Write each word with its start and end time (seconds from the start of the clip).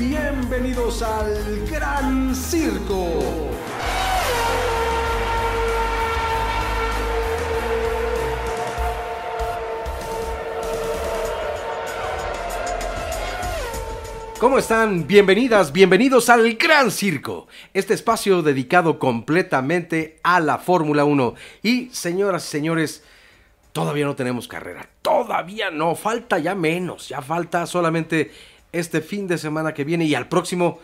Bienvenidos 0.00 1.02
al 1.02 1.66
Gran 1.70 2.34
Circo. 2.34 3.20
¿Cómo 14.38 14.56
están? 14.56 15.06
Bienvenidas, 15.06 15.70
bienvenidos 15.70 16.30
al 16.30 16.54
Gran 16.54 16.90
Circo, 16.90 17.46
este 17.74 17.92
espacio 17.92 18.40
dedicado 18.40 18.98
completamente 18.98 20.18
a 20.22 20.40
la 20.40 20.56
Fórmula 20.56 21.04
1. 21.04 21.34
Y 21.62 21.90
señoras 21.90 22.46
y 22.46 22.48
señores, 22.48 23.04
todavía 23.72 24.06
no 24.06 24.16
tenemos 24.16 24.48
carrera, 24.48 24.88
todavía 25.02 25.70
no, 25.70 25.94
falta 25.94 26.38
ya 26.38 26.54
menos, 26.54 27.06
ya 27.10 27.20
falta 27.20 27.66
solamente 27.66 28.30
este 28.72 29.00
fin 29.00 29.26
de 29.26 29.38
semana 29.38 29.74
que 29.74 29.84
viene 29.84 30.04
y 30.04 30.14
al 30.14 30.28
próximo 30.28 30.78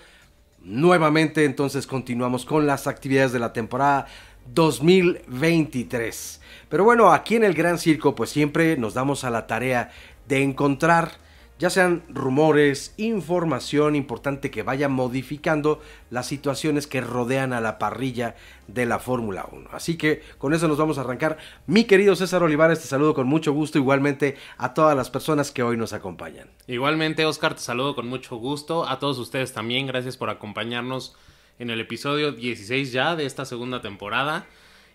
nuevamente 0.62 1.44
entonces 1.44 1.86
continuamos 1.86 2.44
con 2.44 2.66
las 2.66 2.86
actividades 2.86 3.32
de 3.32 3.38
la 3.38 3.52
temporada 3.52 4.06
2023. 4.52 6.40
Pero 6.68 6.84
bueno, 6.84 7.12
aquí 7.12 7.36
en 7.36 7.44
el 7.44 7.54
Gran 7.54 7.78
Circo 7.78 8.14
pues 8.14 8.30
siempre 8.30 8.76
nos 8.76 8.94
damos 8.94 9.24
a 9.24 9.30
la 9.30 9.46
tarea 9.46 9.90
de 10.28 10.42
encontrar 10.42 11.12
ya 11.58 11.70
sean 11.70 12.02
rumores, 12.08 12.92
información 12.98 13.96
importante 13.96 14.50
que 14.50 14.62
vaya 14.62 14.88
modificando 14.88 15.80
las 16.10 16.26
situaciones 16.26 16.86
que 16.86 17.00
rodean 17.00 17.52
a 17.52 17.60
la 17.60 17.78
parrilla 17.78 18.36
de 18.66 18.84
la 18.84 18.98
Fórmula 18.98 19.48
1. 19.50 19.70
Así 19.72 19.96
que 19.96 20.22
con 20.38 20.52
eso 20.52 20.68
nos 20.68 20.76
vamos 20.76 20.98
a 20.98 21.00
arrancar. 21.00 21.38
Mi 21.66 21.84
querido 21.84 22.14
César 22.14 22.42
Olivares, 22.42 22.80
te 22.80 22.86
saludo 22.86 23.14
con 23.14 23.26
mucho 23.26 23.52
gusto, 23.52 23.78
igualmente 23.78 24.36
a 24.58 24.74
todas 24.74 24.96
las 24.96 25.08
personas 25.08 25.50
que 25.50 25.62
hoy 25.62 25.76
nos 25.76 25.92
acompañan. 25.92 26.50
Igualmente, 26.66 27.24
Oscar, 27.24 27.54
te 27.54 27.60
saludo 27.60 27.94
con 27.94 28.06
mucho 28.06 28.36
gusto. 28.36 28.86
A 28.86 28.98
todos 28.98 29.18
ustedes 29.18 29.52
también, 29.52 29.86
gracias 29.86 30.16
por 30.16 30.28
acompañarnos 30.28 31.16
en 31.58 31.70
el 31.70 31.80
episodio 31.80 32.32
16 32.32 32.92
ya 32.92 33.16
de 33.16 33.24
esta 33.24 33.46
segunda 33.46 33.80
temporada. 33.80 34.46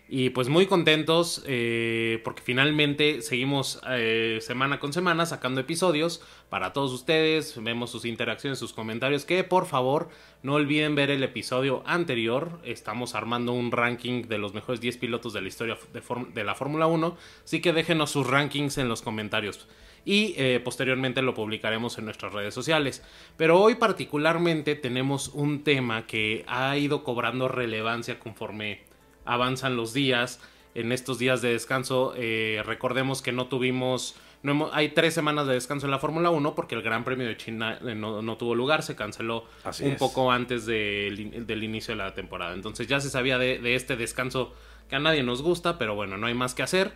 Y 0.08 0.30
pues 0.30 0.48
muy 0.50 0.66
contentos 0.66 1.42
eh, 1.46 2.20
porque 2.22 2.42
finalmente 2.42 3.22
seguimos 3.22 3.80
eh, 3.88 4.38
semana 4.42 4.78
con 4.78 4.92
semana 4.92 5.24
sacando 5.24 5.60
episodios 5.60 6.20
para 6.50 6.74
todos 6.74 6.92
ustedes. 6.92 7.54
Vemos 7.62 7.90
sus 7.90 8.04
interacciones, 8.04 8.58
sus 8.58 8.74
comentarios. 8.74 9.24
Que 9.24 9.42
por 9.42 9.64
favor 9.64 10.10
no 10.42 10.54
olviden 10.54 10.94
ver 10.94 11.10
el 11.10 11.22
episodio 11.22 11.82
anterior. 11.86 12.60
Estamos 12.62 13.14
armando 13.14 13.52
un 13.52 13.72
ranking 13.72 14.24
de 14.24 14.36
los 14.36 14.52
mejores 14.52 14.82
10 14.82 14.98
pilotos 14.98 15.32
de 15.32 15.40
la 15.40 15.48
historia 15.48 15.78
de, 15.92 16.44
la 16.44 16.54
Fórmula 16.54 16.86
1. 16.86 17.16
Así 17.44 17.62
que 17.62 17.72
déjenos 17.72 18.10
sus 18.10 18.26
rankings 18.26 18.76
en 18.76 18.88
los 18.88 19.00
comentarios 19.00 19.66
y 20.04 20.34
eh, 20.36 20.60
posteriormente 20.62 21.22
lo 21.22 21.32
publicaremos 21.32 21.96
en 21.96 22.04
nuestras 22.04 22.34
redes 22.34 22.52
sociales. 22.52 23.02
Pero 23.36 23.60
hoy 23.60 23.76
particularmente 23.76 24.74
tenemos 24.74 25.28
un 25.28 25.64
tema 25.64 26.06
que 26.06 26.44
ha 26.48 26.76
ido 26.76 27.02
cobrando 27.02 27.48
relevancia 27.48 28.18
conforme 28.18 28.91
avanzan 29.24 29.76
los 29.76 29.92
días. 29.92 30.40
En 30.74 30.90
estos 30.90 31.18
días 31.18 31.42
de 31.42 31.52
descanso, 31.52 32.14
eh, 32.16 32.62
recordemos 32.64 33.20
que 33.20 33.30
no 33.30 33.46
tuvimos, 33.46 34.16
no 34.42 34.70
hay 34.72 34.88
tres 34.90 35.12
semanas 35.12 35.46
de 35.46 35.52
descanso 35.52 35.86
en 35.86 35.90
la 35.90 35.98
Fórmula 35.98 36.30
1 36.30 36.54
porque 36.54 36.74
el 36.74 36.82
Gran 36.82 37.04
Premio 37.04 37.26
de 37.26 37.36
China 37.36 37.78
eh, 37.82 37.94
no, 37.94 38.36
tuvo 38.38 38.54
lugar, 38.54 38.82
se 38.82 38.96
canceló 38.96 39.44
un 39.80 39.96
poco 39.96 40.32
antes 40.32 40.64
del 40.64 41.62
inicio 41.62 41.92
de 41.92 41.98
la 41.98 42.14
temporada. 42.14 42.54
Entonces 42.54 42.86
ya 42.86 43.00
se 43.00 43.10
sabía 43.10 43.36
de, 43.36 43.74
este 43.74 43.96
descanso 43.96 44.54
que 44.88 44.96
a 44.96 44.98
nadie 44.98 45.22
nos 45.22 45.42
gusta, 45.42 45.78
pero 45.78 45.94
bueno, 45.94 46.16
no 46.16 46.26
hay 46.26 46.34
más 46.34 46.54
que 46.54 46.62
hacer. 46.62 46.92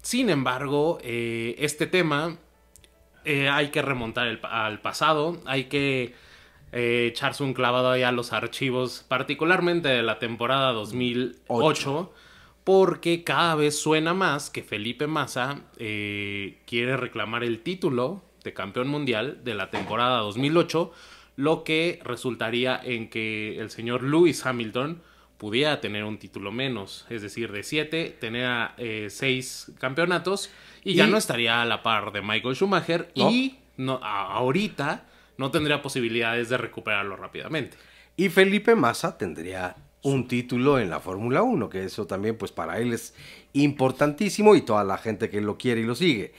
Sin 0.00 0.30
embargo, 0.30 0.98
eh, 1.02 1.56
este 1.58 1.86
tema 1.86 2.38
hay 3.24 3.68
que 3.68 3.82
remontar 3.82 4.40
al 4.44 4.80
pasado, 4.80 5.42
hay 5.44 5.64
que 5.64 6.14
eh, 6.72 7.06
echarse 7.08 7.42
un 7.42 7.54
clavado 7.54 7.90
ahí 7.90 8.02
a 8.02 8.12
los 8.12 8.32
archivos, 8.32 9.04
particularmente 9.08 9.88
de 9.88 10.02
la 10.02 10.18
temporada 10.18 10.72
2008, 10.72 12.12
porque 12.64 13.24
cada 13.24 13.56
vez 13.56 13.80
suena 13.80 14.14
más 14.14 14.50
que 14.50 14.62
Felipe 14.62 15.06
Massa 15.06 15.62
eh, 15.78 16.58
quiere 16.66 16.96
reclamar 16.96 17.42
el 17.42 17.60
título 17.60 18.22
de 18.44 18.52
campeón 18.52 18.88
mundial 18.88 19.40
de 19.42 19.54
la 19.54 19.70
temporada 19.70 20.18
2008, 20.18 20.92
lo 21.36 21.64
que 21.64 22.00
resultaría 22.04 22.80
en 22.82 23.10
que 23.10 23.58
el 23.58 23.70
señor 23.70 24.02
Lewis 24.02 24.46
Hamilton 24.46 25.02
pudiera 25.38 25.80
tener 25.80 26.04
un 26.04 26.18
título 26.18 26.52
menos, 26.52 27.06
es 27.08 27.22
decir, 27.22 27.50
de 27.50 27.62
7 27.62 28.16
tener 28.20 28.68
eh, 28.76 29.08
seis 29.08 29.72
campeonatos 29.78 30.50
y, 30.84 30.94
ya 30.94 31.06
no 31.06 31.16
estaría 31.16 31.62
a 31.62 31.64
la 31.64 31.82
par 31.82 32.12
de 32.12 32.20
Michael 32.20 32.54
Schumacher 32.54 33.10
y 33.14 33.56
no, 33.78 34.00
ahorita 34.02 35.06
no 35.40 35.50
tendría 35.50 35.80
posibilidades 35.80 36.50
de 36.50 36.58
recuperarlo 36.58 37.16
rápidamente. 37.16 37.78
Y 38.14 38.28
Felipe 38.28 38.74
Massa 38.74 39.16
tendría 39.16 39.74
un 40.02 40.28
título 40.28 40.78
en 40.78 40.90
la 40.90 41.00
Fórmula 41.00 41.42
1, 41.42 41.70
que 41.70 41.82
eso 41.82 42.06
también 42.06 42.36
pues 42.36 42.52
para 42.52 42.78
él 42.78 42.92
es 42.92 43.14
importantísimo 43.54 44.54
y 44.54 44.60
toda 44.60 44.84
la 44.84 44.98
gente 44.98 45.30
que 45.30 45.40
lo 45.40 45.56
quiere 45.56 45.80
y 45.80 45.84
lo 45.84 45.94
sigue. 45.94 46.34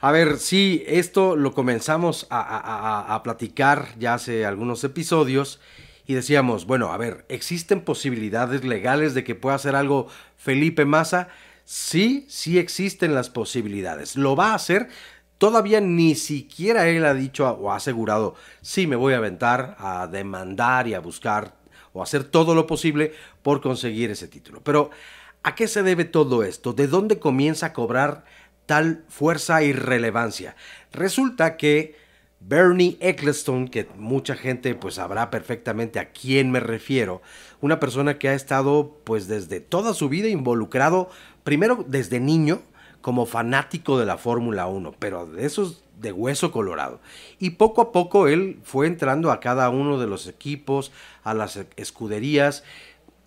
A 0.00 0.10
ver, 0.10 0.38
sí, 0.38 0.82
esto 0.88 1.36
lo 1.36 1.52
comenzamos 1.52 2.26
a, 2.28 3.14
a, 3.14 3.22
platicar 3.22 3.90
ya 3.96 4.14
hace 4.14 4.44
algunos 4.44 4.82
episodios 4.82 5.60
y 6.04 6.14
decíamos, 6.14 6.66
bueno, 6.66 6.92
a 6.92 6.96
ver, 6.96 7.26
¿existen 7.28 7.80
posibilidades 7.80 8.64
legales 8.64 9.14
de 9.14 9.22
que 9.22 9.36
pueda 9.36 9.54
hacer 9.54 9.76
algo 9.76 10.08
Felipe 10.36 10.84
Massa? 10.84 11.28
Sí, 11.64 12.26
sí 12.28 12.58
existen 12.58 13.14
las 13.14 13.30
posibilidades. 13.30 14.16
¿Lo 14.16 14.34
va 14.34 14.50
a 14.50 14.54
hacer? 14.54 14.88
Todavía 15.38 15.80
ni 15.80 16.14
siquiera 16.14 16.88
él 16.88 17.04
ha 17.04 17.14
dicho 17.14 17.48
o 17.48 17.70
ha 17.70 17.76
asegurado, 17.76 18.34
sí, 18.62 18.86
me 18.86 18.96
voy 18.96 19.12
a 19.12 19.18
aventar 19.18 19.76
a 19.78 20.06
demandar 20.06 20.88
y 20.88 20.94
a 20.94 21.00
buscar 21.00 21.54
o 21.92 22.02
hacer 22.02 22.24
todo 22.24 22.54
lo 22.54 22.66
posible 22.66 23.12
por 23.42 23.60
conseguir 23.60 24.10
ese 24.10 24.28
título. 24.28 24.60
Pero, 24.62 24.90
¿a 25.42 25.54
qué 25.54 25.68
se 25.68 25.82
debe 25.82 26.04
todo 26.04 26.42
esto? 26.42 26.72
¿De 26.72 26.86
dónde 26.86 27.18
comienza 27.18 27.66
a 27.66 27.72
cobrar 27.72 28.24
tal 28.66 29.04
fuerza 29.08 29.62
y 29.62 29.72
relevancia? 29.72 30.56
Resulta 30.92 31.56
que 31.56 31.96
Bernie 32.40 32.96
Ecclestone, 33.00 33.70
que 33.70 33.88
mucha 33.96 34.36
gente 34.36 34.74
pues 34.74 34.94
sabrá 34.94 35.30
perfectamente 35.30 35.98
a 35.98 36.10
quién 36.10 36.50
me 36.50 36.60
refiero, 36.60 37.22
una 37.60 37.80
persona 37.80 38.18
que 38.18 38.28
ha 38.28 38.34
estado 38.34 39.00
pues 39.04 39.26
desde 39.26 39.60
toda 39.60 39.94
su 39.94 40.08
vida 40.08 40.28
involucrado, 40.28 41.10
primero 41.44 41.84
desde 41.86 42.20
niño, 42.20 42.62
como 43.06 43.24
fanático 43.24 44.00
de 44.00 44.04
la 44.04 44.18
Fórmula 44.18 44.66
1, 44.66 44.96
pero 44.98 45.28
de 45.28 45.46
esos 45.46 45.84
de 46.00 46.10
hueso 46.10 46.50
colorado. 46.50 46.98
Y 47.38 47.50
poco 47.50 47.80
a 47.80 47.92
poco 47.92 48.26
él 48.26 48.58
fue 48.64 48.88
entrando 48.88 49.30
a 49.30 49.38
cada 49.38 49.70
uno 49.70 50.00
de 50.00 50.08
los 50.08 50.26
equipos, 50.26 50.90
a 51.22 51.32
las 51.32 51.56
escuderías, 51.76 52.64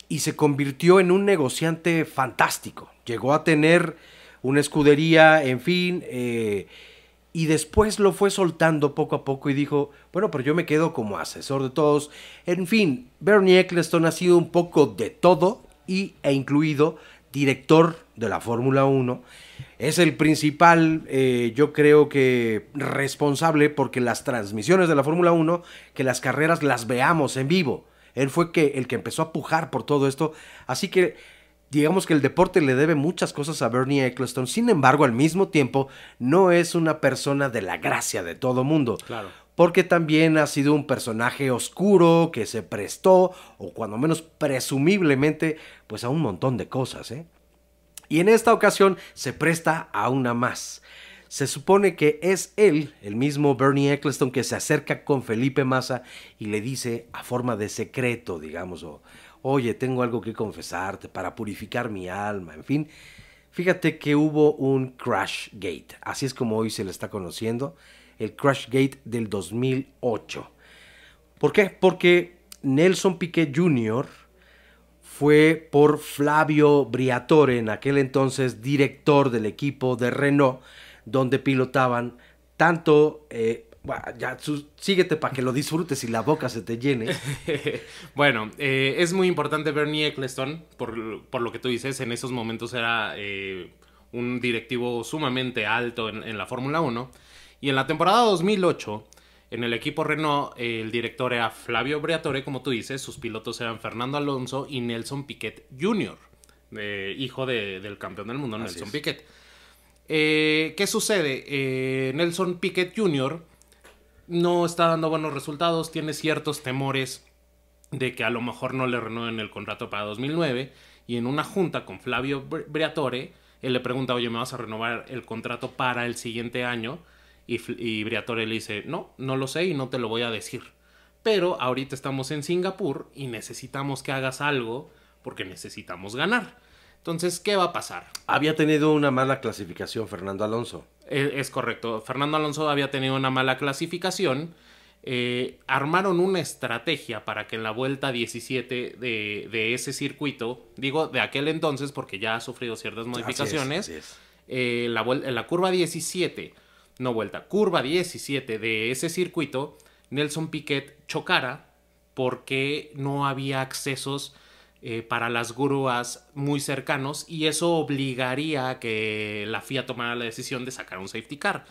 y 0.10 0.20
se 0.20 0.36
convirtió 0.36 1.00
en 1.00 1.12
un 1.12 1.24
negociante 1.24 2.04
fantástico. 2.04 2.90
Llegó 3.06 3.34
a 3.34 3.46
tener 3.46 3.96
una 4.42 4.60
escudería, 4.60 5.46
en 5.46 5.62
fin, 5.62 6.04
eh, 6.08 6.68
y 7.32 7.46
después 7.46 8.00
lo 8.00 8.12
fue 8.12 8.32
soltando 8.32 8.94
poco 8.94 9.16
a 9.16 9.24
poco 9.24 9.50
y 9.50 9.54
dijo, 9.54 9.92
bueno, 10.12 10.30
pero 10.30 10.44
yo 10.44 10.56
me 10.56 10.66
quedo 10.66 10.92
como 10.92 11.20
asesor 11.20 11.64
de 11.64 11.70
todos. 11.70 12.12
En 12.46 12.68
fin, 12.68 13.12
Bernie 13.22 13.62
Ecclestone 13.62 14.10
ha 14.10 14.12
sido 14.12 14.38
un 14.38 14.50
poco 14.50 14.88
de 14.88 15.10
todo 15.10 15.62
y, 15.88 16.16
e 16.22 16.34
incluido 16.34 16.98
director 17.32 17.96
de 18.18 18.28
la 18.28 18.42
Fórmula 18.42 18.84
1 18.84 19.24
es 19.80 19.98
el 19.98 20.18
principal, 20.18 21.04
eh, 21.08 21.54
yo 21.56 21.72
creo 21.72 22.10
que 22.10 22.68
responsable 22.74 23.70
porque 23.70 24.02
las 24.02 24.26
transmisiones 24.26 24.90
de 24.90 24.96
la 24.96 25.06
Fórmula 25.06 25.32
1, 25.32 25.64
que 25.94 26.04
las 26.04 26.20
carreras 26.20 26.62
las 26.64 26.86
veamos 26.86 27.38
en 27.38 27.48
vivo. 27.48 27.86
Él 28.14 28.30
fue 28.30 28.52
que, 28.52 28.74
el 28.76 28.88
que 28.88 28.96
empezó 28.96 29.22
a 29.22 29.32
pujar 29.32 29.70
por 29.70 29.84
todo 29.84 30.10
esto. 30.10 30.34
Así 30.68 30.90
que 30.90 31.16
digamos 31.72 32.06
que 32.06 32.14
el 32.14 32.22
deporte 32.22 32.60
le 32.60 32.76
debe 32.76 32.96
muchas 32.96 33.32
cosas 33.32 33.62
a 33.62 33.70
Bernie 33.70 34.06
Ecclestone. 34.06 34.48
Sin 34.48 34.70
embargo, 34.70 35.06
al 35.06 35.14
mismo 35.14 35.48
tiempo, 35.48 35.88
no 36.18 36.52
es 36.52 36.76
una 36.76 37.00
persona 37.00 37.48
de 37.48 37.62
la 37.62 37.78
gracia 37.78 38.22
de 38.22 38.36
todo 38.36 38.66
mundo. 38.66 38.98
Claro. 39.08 39.30
Porque 39.56 39.86
también 39.86 40.38
ha 40.38 40.48
sido 40.48 40.74
un 40.74 40.88
personaje 40.88 41.52
oscuro 41.52 42.32
que 42.34 42.46
se 42.46 42.64
prestó, 42.64 43.32
o 43.58 43.74
cuando 43.74 43.98
menos 43.98 44.22
presumiblemente, 44.22 45.58
pues 45.88 46.04
a 46.04 46.10
un 46.10 46.22
montón 46.22 46.58
de 46.58 46.68
cosas, 46.68 47.12
¿eh? 47.12 47.26
Y 48.10 48.20
en 48.20 48.28
esta 48.28 48.54
ocasión 48.54 48.98
se 49.14 49.34
presta 49.34 49.90
a 49.94 50.10
una 50.10 50.34
más. 50.34 50.82
Se 51.28 51.46
supone 51.46 51.96
que 51.96 52.20
es 52.24 52.54
él, 52.58 52.96
el 53.04 53.16
mismo 53.16 53.56
Bernie 53.56 53.94
Ecclestone, 53.94 54.32
que 54.32 54.44
se 54.44 54.56
acerca 54.56 55.04
con 55.06 55.22
Felipe 55.22 55.64
Massa 55.64 56.02
y 56.40 56.46
le 56.46 56.60
dice 56.60 57.06
a 57.14 57.24
forma 57.24 57.56
de 57.56 57.70
secreto, 57.70 58.40
digamos, 58.40 58.82
o, 58.82 59.04
oye, 59.44 59.76
tengo 59.76 60.02
algo 60.02 60.22
que 60.22 60.34
confesarte 60.34 61.08
para 61.08 61.36
purificar 61.36 61.92
mi 61.92 62.10
alma, 62.10 62.56
en 62.56 62.64
fin. 62.64 62.90
Fíjate 63.52 64.00
que 64.00 64.16
hubo 64.16 64.56
un 64.56 64.94
Crash 64.94 65.50
Gate, 65.54 65.96
así 66.02 66.26
es 66.26 66.34
como 66.34 66.58
hoy 66.58 66.72
se 66.72 66.84
le 66.84 66.90
está 66.90 67.12
conociendo, 67.12 67.76
el 68.18 68.36
Crash 68.36 68.66
Gate 68.66 69.00
del 69.06 69.30
2008. 69.30 70.52
¿Por 71.38 71.54
qué? 71.54 71.70
Porque 71.70 72.40
Nelson 72.64 73.20
Piquet 73.20 73.56
Jr., 73.56 74.08
fue 75.20 75.68
por 75.70 76.00
Flavio 76.00 76.86
Briatore, 76.86 77.58
en 77.58 77.68
aquel 77.68 77.98
entonces 77.98 78.62
director 78.62 79.32
del 79.32 79.46
equipo 79.46 79.98
de 79.98 80.12
Renault, 80.12 80.62
donde 81.04 81.40
pilotaban 81.40 82.16
tanto, 82.56 83.28
eh, 83.30 83.66
ya, 84.18 84.38
síguete 84.78 85.18
para 85.18 85.34
que 85.34 85.42
lo 85.42 85.52
disfrutes 85.52 86.06
y 86.06 86.08
la 86.08 86.22
boca 86.22 86.48
se 86.48 86.62
te 86.62 86.78
llene. 86.78 87.08
bueno, 88.16 88.50
eh, 88.58 88.96
es 89.00 89.12
muy 89.12 89.28
importante 89.28 89.74
Bernie 89.74 90.08
Eccleston, 90.08 90.64
por, 90.78 91.22
por 91.26 91.42
lo 91.42 91.52
que 91.52 91.60
tú 91.60 91.68
dices, 91.68 92.00
en 92.00 92.14
esos 92.14 92.32
momentos 92.32 92.74
era 92.74 93.16
eh, 93.18 93.74
un 94.14 94.40
directivo 94.40 95.04
sumamente 95.04 95.66
alto 95.66 96.08
en, 96.08 96.24
en 96.24 96.38
la 96.38 96.46
Fórmula 96.46 96.80
1. 96.80 97.12
Y 97.60 97.68
en 97.68 97.76
la 97.76 97.88
temporada 97.88 98.22
2008, 98.22 99.04
en 99.52 99.64
el 99.64 99.74
equipo 99.74 100.04
Renault, 100.04 100.54
eh, 100.58 100.82
el 100.82 100.92
director 100.92 101.34
era 101.34 101.50
Flavio 101.50 102.00
Briatore, 102.02 102.44
como 102.44 102.62
tú 102.62 102.70
dices, 102.72 103.02
sus 103.02 103.18
pilotos 103.18 103.60
eran 103.62 103.80
Fernando 103.80 104.18
Alonso 104.18 104.68
y 104.70 104.82
Nelson 104.82 105.26
Piquet 105.26 105.66
Jr., 105.80 106.18
eh, 106.78 107.16
hijo 107.18 107.46
de- 107.46 107.80
del 107.80 107.98
campeón 107.98 108.28
del 108.28 108.38
mundo, 108.38 108.58
Así 108.58 108.66
Nelson 108.66 108.88
es. 108.88 108.92
Piquet. 108.94 109.26
Eh, 110.08 110.74
¿Qué 110.78 110.88
sucede? 110.88 111.44
Eh, 111.48 112.12
Nelson 112.16 112.60
Piquet 112.60 112.94
Jr. 112.96 113.44
no 114.28 114.66
está 114.66 114.88
dando 114.88 115.10
buenos 115.10 115.34
resultados, 115.34 115.92
tiene 115.92 116.14
ciertos 116.14 116.62
temores 116.64 117.26
de 117.92 118.14
que 118.14 118.24
a 118.24 118.30
lo 118.30 118.42
mejor 118.42 118.76
no 118.76 118.86
le 118.86 119.00
renueven 119.00 119.40
el 119.40 119.50
contrato 119.50 119.90
para 119.90 120.04
2009 120.04 120.72
y 121.08 121.18
en 121.18 121.26
una 121.26 121.44
junta 121.44 121.86
con 121.86 122.00
Flavio 122.00 122.48
Bri- 122.48 122.66
Briatore, 122.68 123.34
él 123.64 123.74
le 123.74 123.80
pregunta, 123.80 124.14
oye, 124.14 124.30
¿me 124.30 124.38
vas 124.38 124.54
a 124.54 124.58
renovar 124.58 125.06
el 125.10 125.26
contrato 125.26 125.72
para 125.72 126.06
el 126.06 126.16
siguiente 126.16 126.64
año? 126.64 127.00
Y, 127.56 128.04
Briatore 128.04 128.46
le 128.46 128.54
dice, 128.56 128.84
no, 128.86 129.10
no 129.18 129.36
lo 129.38 129.48
sé 129.48 129.66
y 129.66 129.74
no 129.74 129.90
te 129.90 129.98
lo 129.98 130.08
voy 130.08 130.22
a 130.22 130.30
decir. 130.30 130.62
Pero 131.24 131.60
ahorita 131.60 131.96
estamos 131.96 132.32
en 132.32 132.44
Singapur 132.44 133.10
y 133.16 133.28
necesitamos 133.28 134.04
que 134.04 134.12
hagas 134.12 134.40
algo 134.42 134.92
porque 135.24 135.46
necesitamos 135.46 136.16
ganar. 136.16 136.58
Entonces, 136.98 137.40
¿qué 137.40 137.56
va 137.56 137.66
a 137.66 137.74
pasar? 137.74 138.08
Había 138.28 138.56
tenido 138.56 138.94
una 138.94 139.10
mala 139.10 139.40
clasificación 139.42 140.08
Fernando 140.08 140.44
Alonso. 140.46 140.86
Eh, 141.10 141.32
Es 141.36 141.50
correcto. 141.50 142.02
Fernando 142.02 142.38
Alonso 142.38 142.70
había 142.70 142.92
tenido 142.92 143.16
una 143.16 143.30
mala 143.32 143.58
clasificación. 143.58 144.54
Eh, 145.02 145.60
armaron 145.66 146.20
una 146.20 146.42
estrategia 146.42 147.24
para 147.26 147.48
que 147.48 147.56
en 147.56 147.64
la 147.64 147.72
vuelta 147.72 148.12
17 148.12 148.96
de, 149.00 149.48
de 149.50 149.74
ese 149.74 149.94
circuito, 149.94 150.68
digo 150.76 151.08
de 151.08 151.22
aquel 151.22 151.48
entonces 151.48 151.94
porque 151.94 152.20
ya 152.20 152.36
ha 152.36 152.42
sufrido 152.42 152.76
ciertas 152.76 153.08
modificaciones, 153.08 153.80
Así 153.88 153.94
es, 153.94 154.06
así 154.06 154.14
es. 154.14 154.20
eh, 154.50 154.88
la, 154.90 155.02
en 155.02 155.36
la 155.36 155.48
curva 155.48 155.72
17, 155.72 156.54
no 157.00 157.14
vuelta, 157.14 157.46
curva 157.48 157.82
17 157.82 158.60
de 158.60 158.92
ese 158.92 159.10
circuito, 159.10 159.78
Nelson 160.12 160.50
Piquet 160.52 160.98
chocara 161.08 161.72
porque 162.14 162.92
no 162.94 163.26
había 163.26 163.62
accesos 163.62 164.36
eh, 164.82 165.02
para 165.02 165.30
las 165.30 165.56
grúas 165.56 166.30
muy 166.36 166.60
cercanos 166.60 167.26
y 167.28 167.48
eso 167.48 167.74
obligaría 167.74 168.70
a 168.70 168.80
que 168.80 169.46
la 169.48 169.62
FIA 169.62 169.86
tomara 169.86 170.16
la 170.16 170.26
decisión 170.26 170.66
de 170.66 170.72
sacar 170.72 171.00
un 171.00 171.08
safety 171.08 171.38
car. 171.38 171.66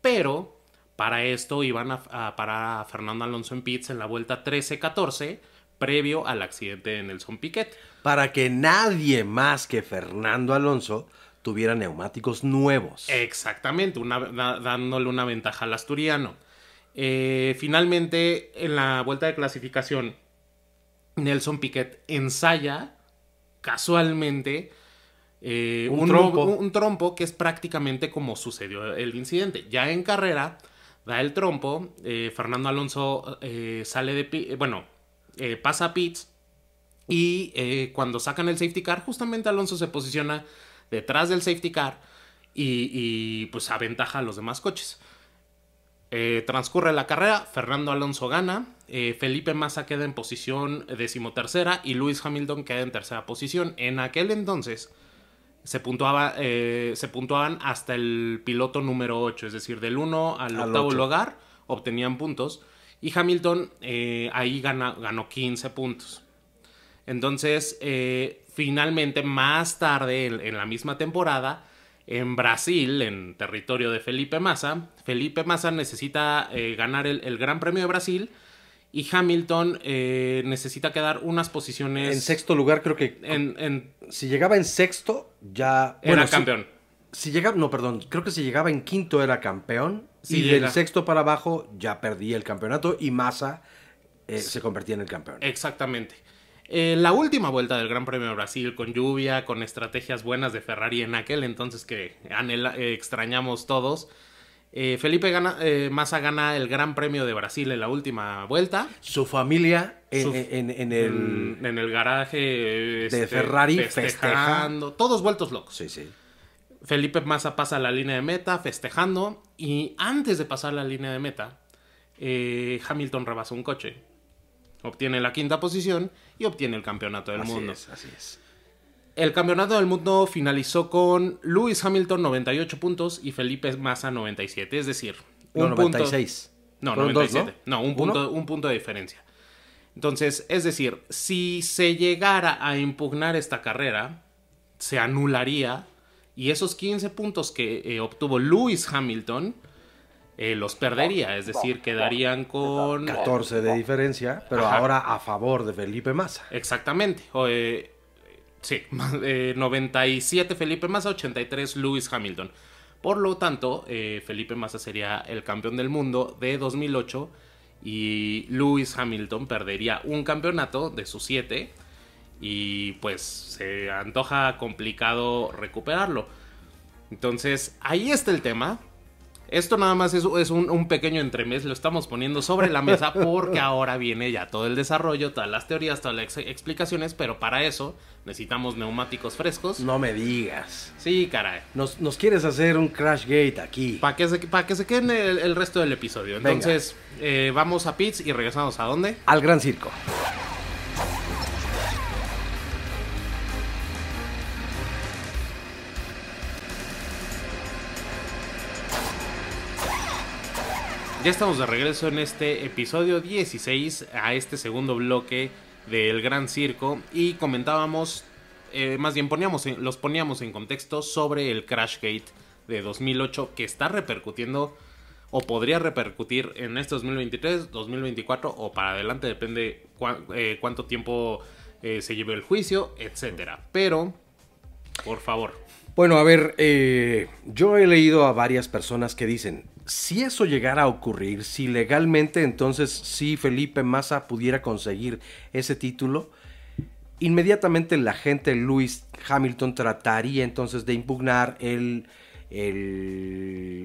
Pero 0.00 0.58
para 0.96 1.22
esto 1.24 1.62
iban 1.62 1.90
a, 1.90 2.02
a 2.10 2.34
parar 2.34 2.80
a 2.80 2.84
Fernando 2.86 3.24
Alonso 3.24 3.54
en 3.54 3.62
pits 3.62 3.90
en 3.90 3.98
la 3.98 4.06
vuelta 4.06 4.42
13-14 4.42 5.40
previo 5.78 6.26
al 6.26 6.42
accidente 6.42 6.90
de 6.90 7.02
Nelson 7.02 7.38
Piquet. 7.38 7.76
Para 8.02 8.32
que 8.32 8.48
nadie 8.48 9.24
más 9.24 9.66
que 9.66 9.82
Fernando 9.82 10.54
Alonso 10.54 11.08
tuviera 11.42 11.74
neumáticos 11.74 12.44
nuevos. 12.44 13.08
Exactamente, 13.08 13.98
una- 13.98 14.20
da- 14.20 14.60
dándole 14.60 15.08
una 15.08 15.24
ventaja 15.24 15.64
al 15.64 15.74
asturiano. 15.74 16.34
Eh, 16.94 17.56
finalmente, 17.58 18.52
en 18.64 18.76
la 18.76 19.02
vuelta 19.02 19.26
de 19.26 19.34
clasificación, 19.34 20.14
Nelson 21.16 21.58
Piquet 21.58 22.02
ensaya 22.08 22.94
casualmente 23.60 24.72
eh, 25.44 25.88
Un 25.90 25.98
un, 26.00 26.08
trompo. 26.08 26.44
un- 26.44 26.58
un 26.58 26.70
trompo 26.72 27.14
que 27.16 27.24
es 27.24 27.32
prácticamente 27.32 28.10
como 28.10 28.36
sucedió 28.36 28.94
el 28.94 29.14
incidente. 29.16 29.66
Ya 29.68 29.90
en 29.90 30.04
carrera, 30.04 30.58
da 31.04 31.20
el 31.20 31.32
trompo, 31.34 31.88
eh, 32.04 32.32
Fernando 32.34 32.68
Alonso 32.68 33.38
sale 33.84 34.14
de... 34.14 34.54
Bueno, 34.56 34.84
pasa 35.62 35.86
a 35.86 35.94
pits 35.94 36.28
y 37.08 37.88
cuando 37.88 38.20
sacan 38.20 38.48
el 38.48 38.56
safety 38.56 38.82
car, 38.84 39.02
justamente 39.04 39.48
Alonso 39.48 39.76
se 39.76 39.88
posiciona 39.88 40.44
detrás 40.92 41.28
del 41.28 41.42
safety 41.42 41.72
car 41.72 42.00
y, 42.54 42.88
y, 42.92 43.46
pues 43.46 43.68
aventaja 43.72 44.20
a 44.20 44.22
los 44.22 44.36
demás 44.36 44.60
coches. 44.60 45.00
Eh, 46.10 46.44
transcurre 46.46 46.92
la 46.92 47.06
carrera, 47.06 47.40
Fernando 47.40 47.90
Alonso 47.90 48.28
gana, 48.28 48.66
eh, 48.86 49.16
Felipe 49.18 49.54
Massa 49.54 49.86
queda 49.86 50.04
en 50.04 50.12
posición 50.12 50.86
decimotercera 50.86 51.80
y 51.82 51.94
Lewis 51.94 52.24
Hamilton 52.24 52.64
queda 52.64 52.80
en 52.82 52.92
tercera 52.92 53.24
posición. 53.24 53.72
En 53.78 53.98
aquel 53.98 54.30
entonces 54.30 54.92
se, 55.64 55.80
puntuaba, 55.80 56.34
eh, 56.36 56.92
se 56.96 57.08
puntuaban 57.08 57.58
hasta 57.62 57.94
el 57.94 58.42
piloto 58.44 58.82
número 58.82 59.22
8, 59.22 59.46
es 59.46 59.54
decir, 59.54 59.80
del 59.80 59.96
1 59.96 60.36
al, 60.38 60.56
Al 60.56 60.68
octavo 60.68 60.90
lugar 60.90 61.38
obtenían 61.66 62.18
puntos 62.18 62.60
y 63.00 63.16
Hamilton 63.18 63.72
ahí 64.34 64.60
gana- 64.60 64.94
ganó 65.00 65.30
15 65.30 65.70
puntos. 65.70 66.21
Entonces, 67.06 67.78
eh, 67.80 68.42
finalmente, 68.54 69.22
más 69.22 69.78
tarde, 69.78 70.26
en, 70.26 70.40
en 70.40 70.56
la 70.56 70.66
misma 70.66 70.98
temporada, 70.98 71.64
en 72.06 72.36
Brasil, 72.36 73.00
en 73.02 73.34
territorio 73.36 73.90
de 73.90 74.00
Felipe 74.00 74.40
Massa, 74.40 74.88
Felipe 75.04 75.44
Massa 75.44 75.70
necesita 75.70 76.48
eh, 76.52 76.74
ganar 76.76 77.06
el, 77.06 77.20
el 77.24 77.38
Gran 77.38 77.60
Premio 77.60 77.80
de 77.82 77.86
Brasil 77.86 78.30
y 78.92 79.08
Hamilton 79.10 79.78
eh, 79.82 80.42
necesita 80.44 80.92
quedar 80.92 81.20
unas 81.22 81.48
posiciones 81.48 82.14
En 82.14 82.20
sexto 82.20 82.54
lugar, 82.54 82.82
creo 82.82 82.96
que 82.96 83.18
en- 83.22 83.54
en- 83.58 83.92
si 84.10 84.28
llegaba 84.28 84.56
en 84.56 84.64
sexto, 84.64 85.32
ya. 85.40 85.98
era 86.02 86.16
bueno, 86.16 86.28
campeón. 86.30 86.66
Si, 87.12 87.30
llegaba, 87.30 87.56
no, 87.56 87.70
perdón, 87.70 88.04
creo 88.08 88.24
que 88.24 88.30
si 88.30 88.42
llegaba 88.42 88.70
en 88.70 88.82
quinto 88.82 89.22
era 89.22 89.40
campeón. 89.40 90.08
Si 90.22 90.38
y 90.38 90.42
llega- 90.42 90.66
del 90.66 90.70
sexto 90.72 91.04
para 91.04 91.20
abajo 91.20 91.70
ya 91.78 92.00
perdía 92.00 92.36
el 92.36 92.44
campeonato 92.44 92.96
y 92.98 93.10
Massa 93.10 93.62
eh, 94.28 94.38
se 94.38 94.60
convertía 94.60 94.94
en 94.96 95.00
el 95.02 95.08
campeón. 95.08 95.38
Exactamente. 95.40 96.14
Eh, 96.68 96.94
la 96.98 97.12
última 97.12 97.50
vuelta 97.50 97.76
del 97.76 97.88
Gran 97.88 98.04
Premio 98.04 98.28
de 98.28 98.34
Brasil, 98.34 98.74
con 98.74 98.94
lluvia, 98.94 99.44
con 99.44 99.62
estrategias 99.62 100.22
buenas 100.22 100.52
de 100.52 100.60
Ferrari 100.60 101.02
en 101.02 101.14
aquel 101.14 101.44
entonces 101.44 101.84
que 101.84 102.16
anhela- 102.30 102.74
eh, 102.76 102.94
extrañamos 102.94 103.66
todos. 103.66 104.08
eh, 104.74 104.96
Felipe 104.98 105.30
gana, 105.30 105.56
eh, 105.60 105.90
Massa 105.92 106.18
gana 106.20 106.56
el 106.56 106.66
Gran 106.66 106.94
Premio 106.94 107.26
de 107.26 107.34
Brasil 107.34 107.70
en 107.72 107.80
la 107.80 107.88
última 107.88 108.46
vuelta. 108.46 108.88
Su 109.00 109.26
familia 109.26 110.00
en, 110.10 110.22
Su- 110.22 110.34
en- 110.34 110.70
en 110.70 110.92
el. 110.92 111.04
En, 111.60 111.66
en 111.66 111.78
el 111.78 111.90
garaje 111.90 113.04
este, 113.04 113.26
Ferrari 113.26 113.78
festejando, 113.80 114.94
todos 114.94 115.20
vueltos 115.20 115.52
locos. 115.52 115.76
Sí, 115.76 115.90
sí. 115.90 116.08
Felipe 116.84 117.20
Massa 117.20 117.54
pasa 117.54 117.78
la 117.78 117.92
línea 117.92 118.16
de 118.16 118.22
meta 118.22 118.58
festejando 118.60 119.42
y 119.58 119.94
antes 119.98 120.38
de 120.38 120.46
pasar 120.46 120.72
la 120.72 120.84
línea 120.84 121.12
de 121.12 121.18
meta, 121.18 121.58
Hamilton 122.88 123.26
rebasa 123.26 123.54
un 123.54 123.62
coche, 123.62 123.96
obtiene 124.82 125.20
la 125.20 125.32
quinta 125.32 125.60
posición 125.60 126.10
y 126.38 126.44
obtiene 126.44 126.76
el 126.76 126.82
campeonato 126.82 127.32
del 127.32 127.42
así 127.42 127.52
mundo. 127.52 127.72
es, 127.72 127.88
así 127.88 128.08
es. 128.16 128.38
El 129.14 129.32
campeonato 129.32 129.74
del 129.74 129.86
mundo 129.86 130.26
finalizó 130.26 130.88
con 130.88 131.38
Lewis 131.42 131.84
Hamilton 131.84 132.22
98 132.22 132.80
puntos 132.80 133.20
y 133.22 133.32
Felipe 133.32 133.76
Massa 133.76 134.10
97, 134.10 134.78
es 134.78 134.86
decir, 134.86 135.16
No, 135.54 135.64
un 135.66 135.74
punto- 135.74 135.98
96. 135.98 136.50
no, 136.80 136.94
Fueron 136.94 137.12
dos, 137.12 137.30
97. 137.32 137.60
¿no? 137.66 137.76
¿no? 137.76 137.82
un, 137.82 137.86
¿Uno? 137.90 137.96
punto, 137.96 138.30
un 138.30 138.46
punto 138.46 138.68
de 138.68 138.74
diferencia. 138.74 139.22
Entonces, 139.94 140.46
es 140.48 140.64
decir, 140.64 141.02
si 141.10 141.60
se 141.60 141.96
llegara 141.96 142.56
a 142.66 142.78
impugnar 142.78 143.36
esta 143.36 143.60
carrera, 143.60 144.22
se 144.78 144.98
anularía 144.98 145.86
y 146.34 146.50
esos 146.50 146.74
15 146.74 147.10
puntos 147.10 147.52
que 147.52 147.82
eh, 147.84 148.00
obtuvo 148.00 148.38
Lewis 148.38 148.88
Hamilton 148.90 149.54
eh, 150.38 150.54
los 150.54 150.74
perdería, 150.74 151.36
es 151.36 151.46
decir, 151.46 151.82
quedarían 151.82 152.44
con... 152.44 153.06
14 153.06 153.60
de 153.60 153.74
diferencia, 153.74 154.44
pero 154.48 154.66
Ajá. 154.66 154.78
ahora 154.78 154.98
a 154.98 155.18
favor 155.18 155.64
de 155.64 155.72
Felipe 155.72 156.12
Massa. 156.12 156.46
Exactamente. 156.50 157.22
O, 157.32 157.48
eh, 157.48 157.90
sí, 158.62 158.82
eh, 159.22 159.54
97 159.56 160.54
Felipe 160.54 160.88
Massa, 160.88 161.10
83 161.10 161.76
Lewis 161.76 162.12
Hamilton. 162.12 162.50
Por 163.02 163.18
lo 163.18 163.36
tanto, 163.36 163.84
eh, 163.88 164.22
Felipe 164.24 164.54
Massa 164.54 164.78
sería 164.78 165.18
el 165.18 165.42
campeón 165.42 165.76
del 165.76 165.88
mundo 165.88 166.36
de 166.40 166.56
2008 166.56 167.28
y 167.84 168.46
Lewis 168.48 168.96
Hamilton 168.96 169.48
perdería 169.48 170.00
un 170.04 170.22
campeonato 170.22 170.88
de 170.88 171.04
sus 171.04 171.24
siete 171.24 171.72
y 172.40 172.92
pues 172.94 173.20
se 173.22 173.90
antoja 173.90 174.56
complicado 174.56 175.50
recuperarlo. 175.50 176.28
Entonces, 177.10 177.76
ahí 177.80 178.12
está 178.12 178.30
el 178.30 178.40
tema. 178.40 178.78
Esto 179.52 179.76
nada 179.76 179.94
más 179.94 180.14
es, 180.14 180.24
es 180.38 180.50
un, 180.50 180.70
un 180.70 180.88
pequeño 180.88 181.20
entremés, 181.20 181.64
lo 181.66 181.74
estamos 181.74 182.06
poniendo 182.06 182.40
sobre 182.40 182.70
la 182.70 182.80
mesa 182.80 183.12
porque 183.12 183.60
ahora 183.60 183.98
viene 183.98 184.32
ya 184.32 184.46
todo 184.46 184.66
el 184.66 184.74
desarrollo, 184.74 185.32
todas 185.32 185.50
las 185.50 185.68
teorías, 185.68 186.00
todas 186.00 186.16
las 186.16 186.24
ex- 186.38 186.48
explicaciones, 186.48 187.12
pero 187.12 187.38
para 187.38 187.62
eso 187.62 187.94
necesitamos 188.24 188.76
neumáticos 188.78 189.34
frescos. 189.36 189.80
No 189.80 189.98
me 189.98 190.14
digas. 190.14 190.92
Sí, 190.96 191.28
caray. 191.30 191.60
Nos, 191.74 192.00
nos 192.00 192.16
quieres 192.16 192.44
hacer 192.46 192.78
un 192.78 192.88
crash 192.88 193.24
gate 193.24 193.60
aquí. 193.60 193.98
Para 194.00 194.16
que, 194.16 194.26
se, 194.26 194.38
pa' 194.38 194.66
que 194.66 194.74
se 194.74 194.86
queden 194.86 195.10
el, 195.10 195.38
el 195.38 195.54
resto 195.54 195.80
del 195.80 195.92
episodio. 195.92 196.36
Entonces, 196.38 196.96
eh, 197.20 197.52
vamos 197.54 197.86
a 197.86 197.96
Pits 197.96 198.20
y 198.26 198.32
regresamos 198.32 198.80
a 198.80 198.84
dónde? 198.84 199.16
Al 199.26 199.42
gran 199.42 199.60
circo. 199.60 199.90
Ya 211.24 211.30
estamos 211.30 211.56
de 211.56 211.66
regreso 211.66 212.08
en 212.08 212.18
este 212.18 212.66
episodio 212.66 213.20
16, 213.20 214.08
a 214.12 214.34
este 214.34 214.56
segundo 214.56 214.96
bloque 214.96 215.50
del 215.86 216.20
Gran 216.20 216.48
Circo, 216.48 216.98
y 217.12 217.34
comentábamos, 217.34 218.24
eh, 218.72 218.96
más 218.98 219.14
bien 219.14 219.28
poníamos 219.28 219.64
los 219.66 219.96
poníamos 219.96 220.42
en 220.42 220.50
contexto 220.50 221.00
sobre 221.00 221.52
el 221.52 221.64
Crashgate 221.64 222.24
de 222.66 222.82
2008 222.82 223.50
que 223.54 223.62
está 223.62 223.86
repercutiendo 223.86 224.76
o 225.30 225.40
podría 225.42 225.78
repercutir 225.78 226.54
en 226.56 226.76
este 226.76 226.96
2023, 226.96 227.70
2024 227.70 228.50
o 228.50 228.72
para 228.72 228.90
adelante, 228.90 229.28
depende 229.28 229.86
eh, 230.34 230.58
cuánto 230.60 230.86
tiempo 230.86 231.38
eh, 231.84 232.02
se 232.02 232.16
lleve 232.16 232.34
el 232.34 232.42
juicio, 232.42 232.96
etcétera. 232.98 233.64
Pero, 233.70 234.12
por 235.04 235.20
favor. 235.20 235.52
Bueno, 235.94 236.16
a 236.16 236.24
ver, 236.24 236.56
yo 237.44 237.76
he 237.76 237.86
leído 237.86 238.24
a 238.24 238.32
varias 238.32 238.66
personas 238.66 239.14
que 239.14 239.26
dicen, 239.26 239.70
si 239.86 240.22
eso 240.22 240.44
llegara 240.44 240.82
a 240.82 240.86
ocurrir, 240.86 241.44
si 241.44 241.68
legalmente 241.68 242.42
entonces 242.42 242.90
si 242.90 243.36
Felipe 243.36 243.82
Massa 243.82 244.28
pudiera 244.28 244.62
conseguir 244.62 245.20
ese 245.52 245.76
título, 245.76 246.30
inmediatamente 247.18 247.96
la 247.96 248.12
gente 248.12 248.54
Lewis 248.54 249.06
Hamilton 249.28 249.74
trataría 249.74 250.44
entonces 250.44 250.86
de 250.86 250.94
impugnar 250.94 251.56
el, 251.60 252.06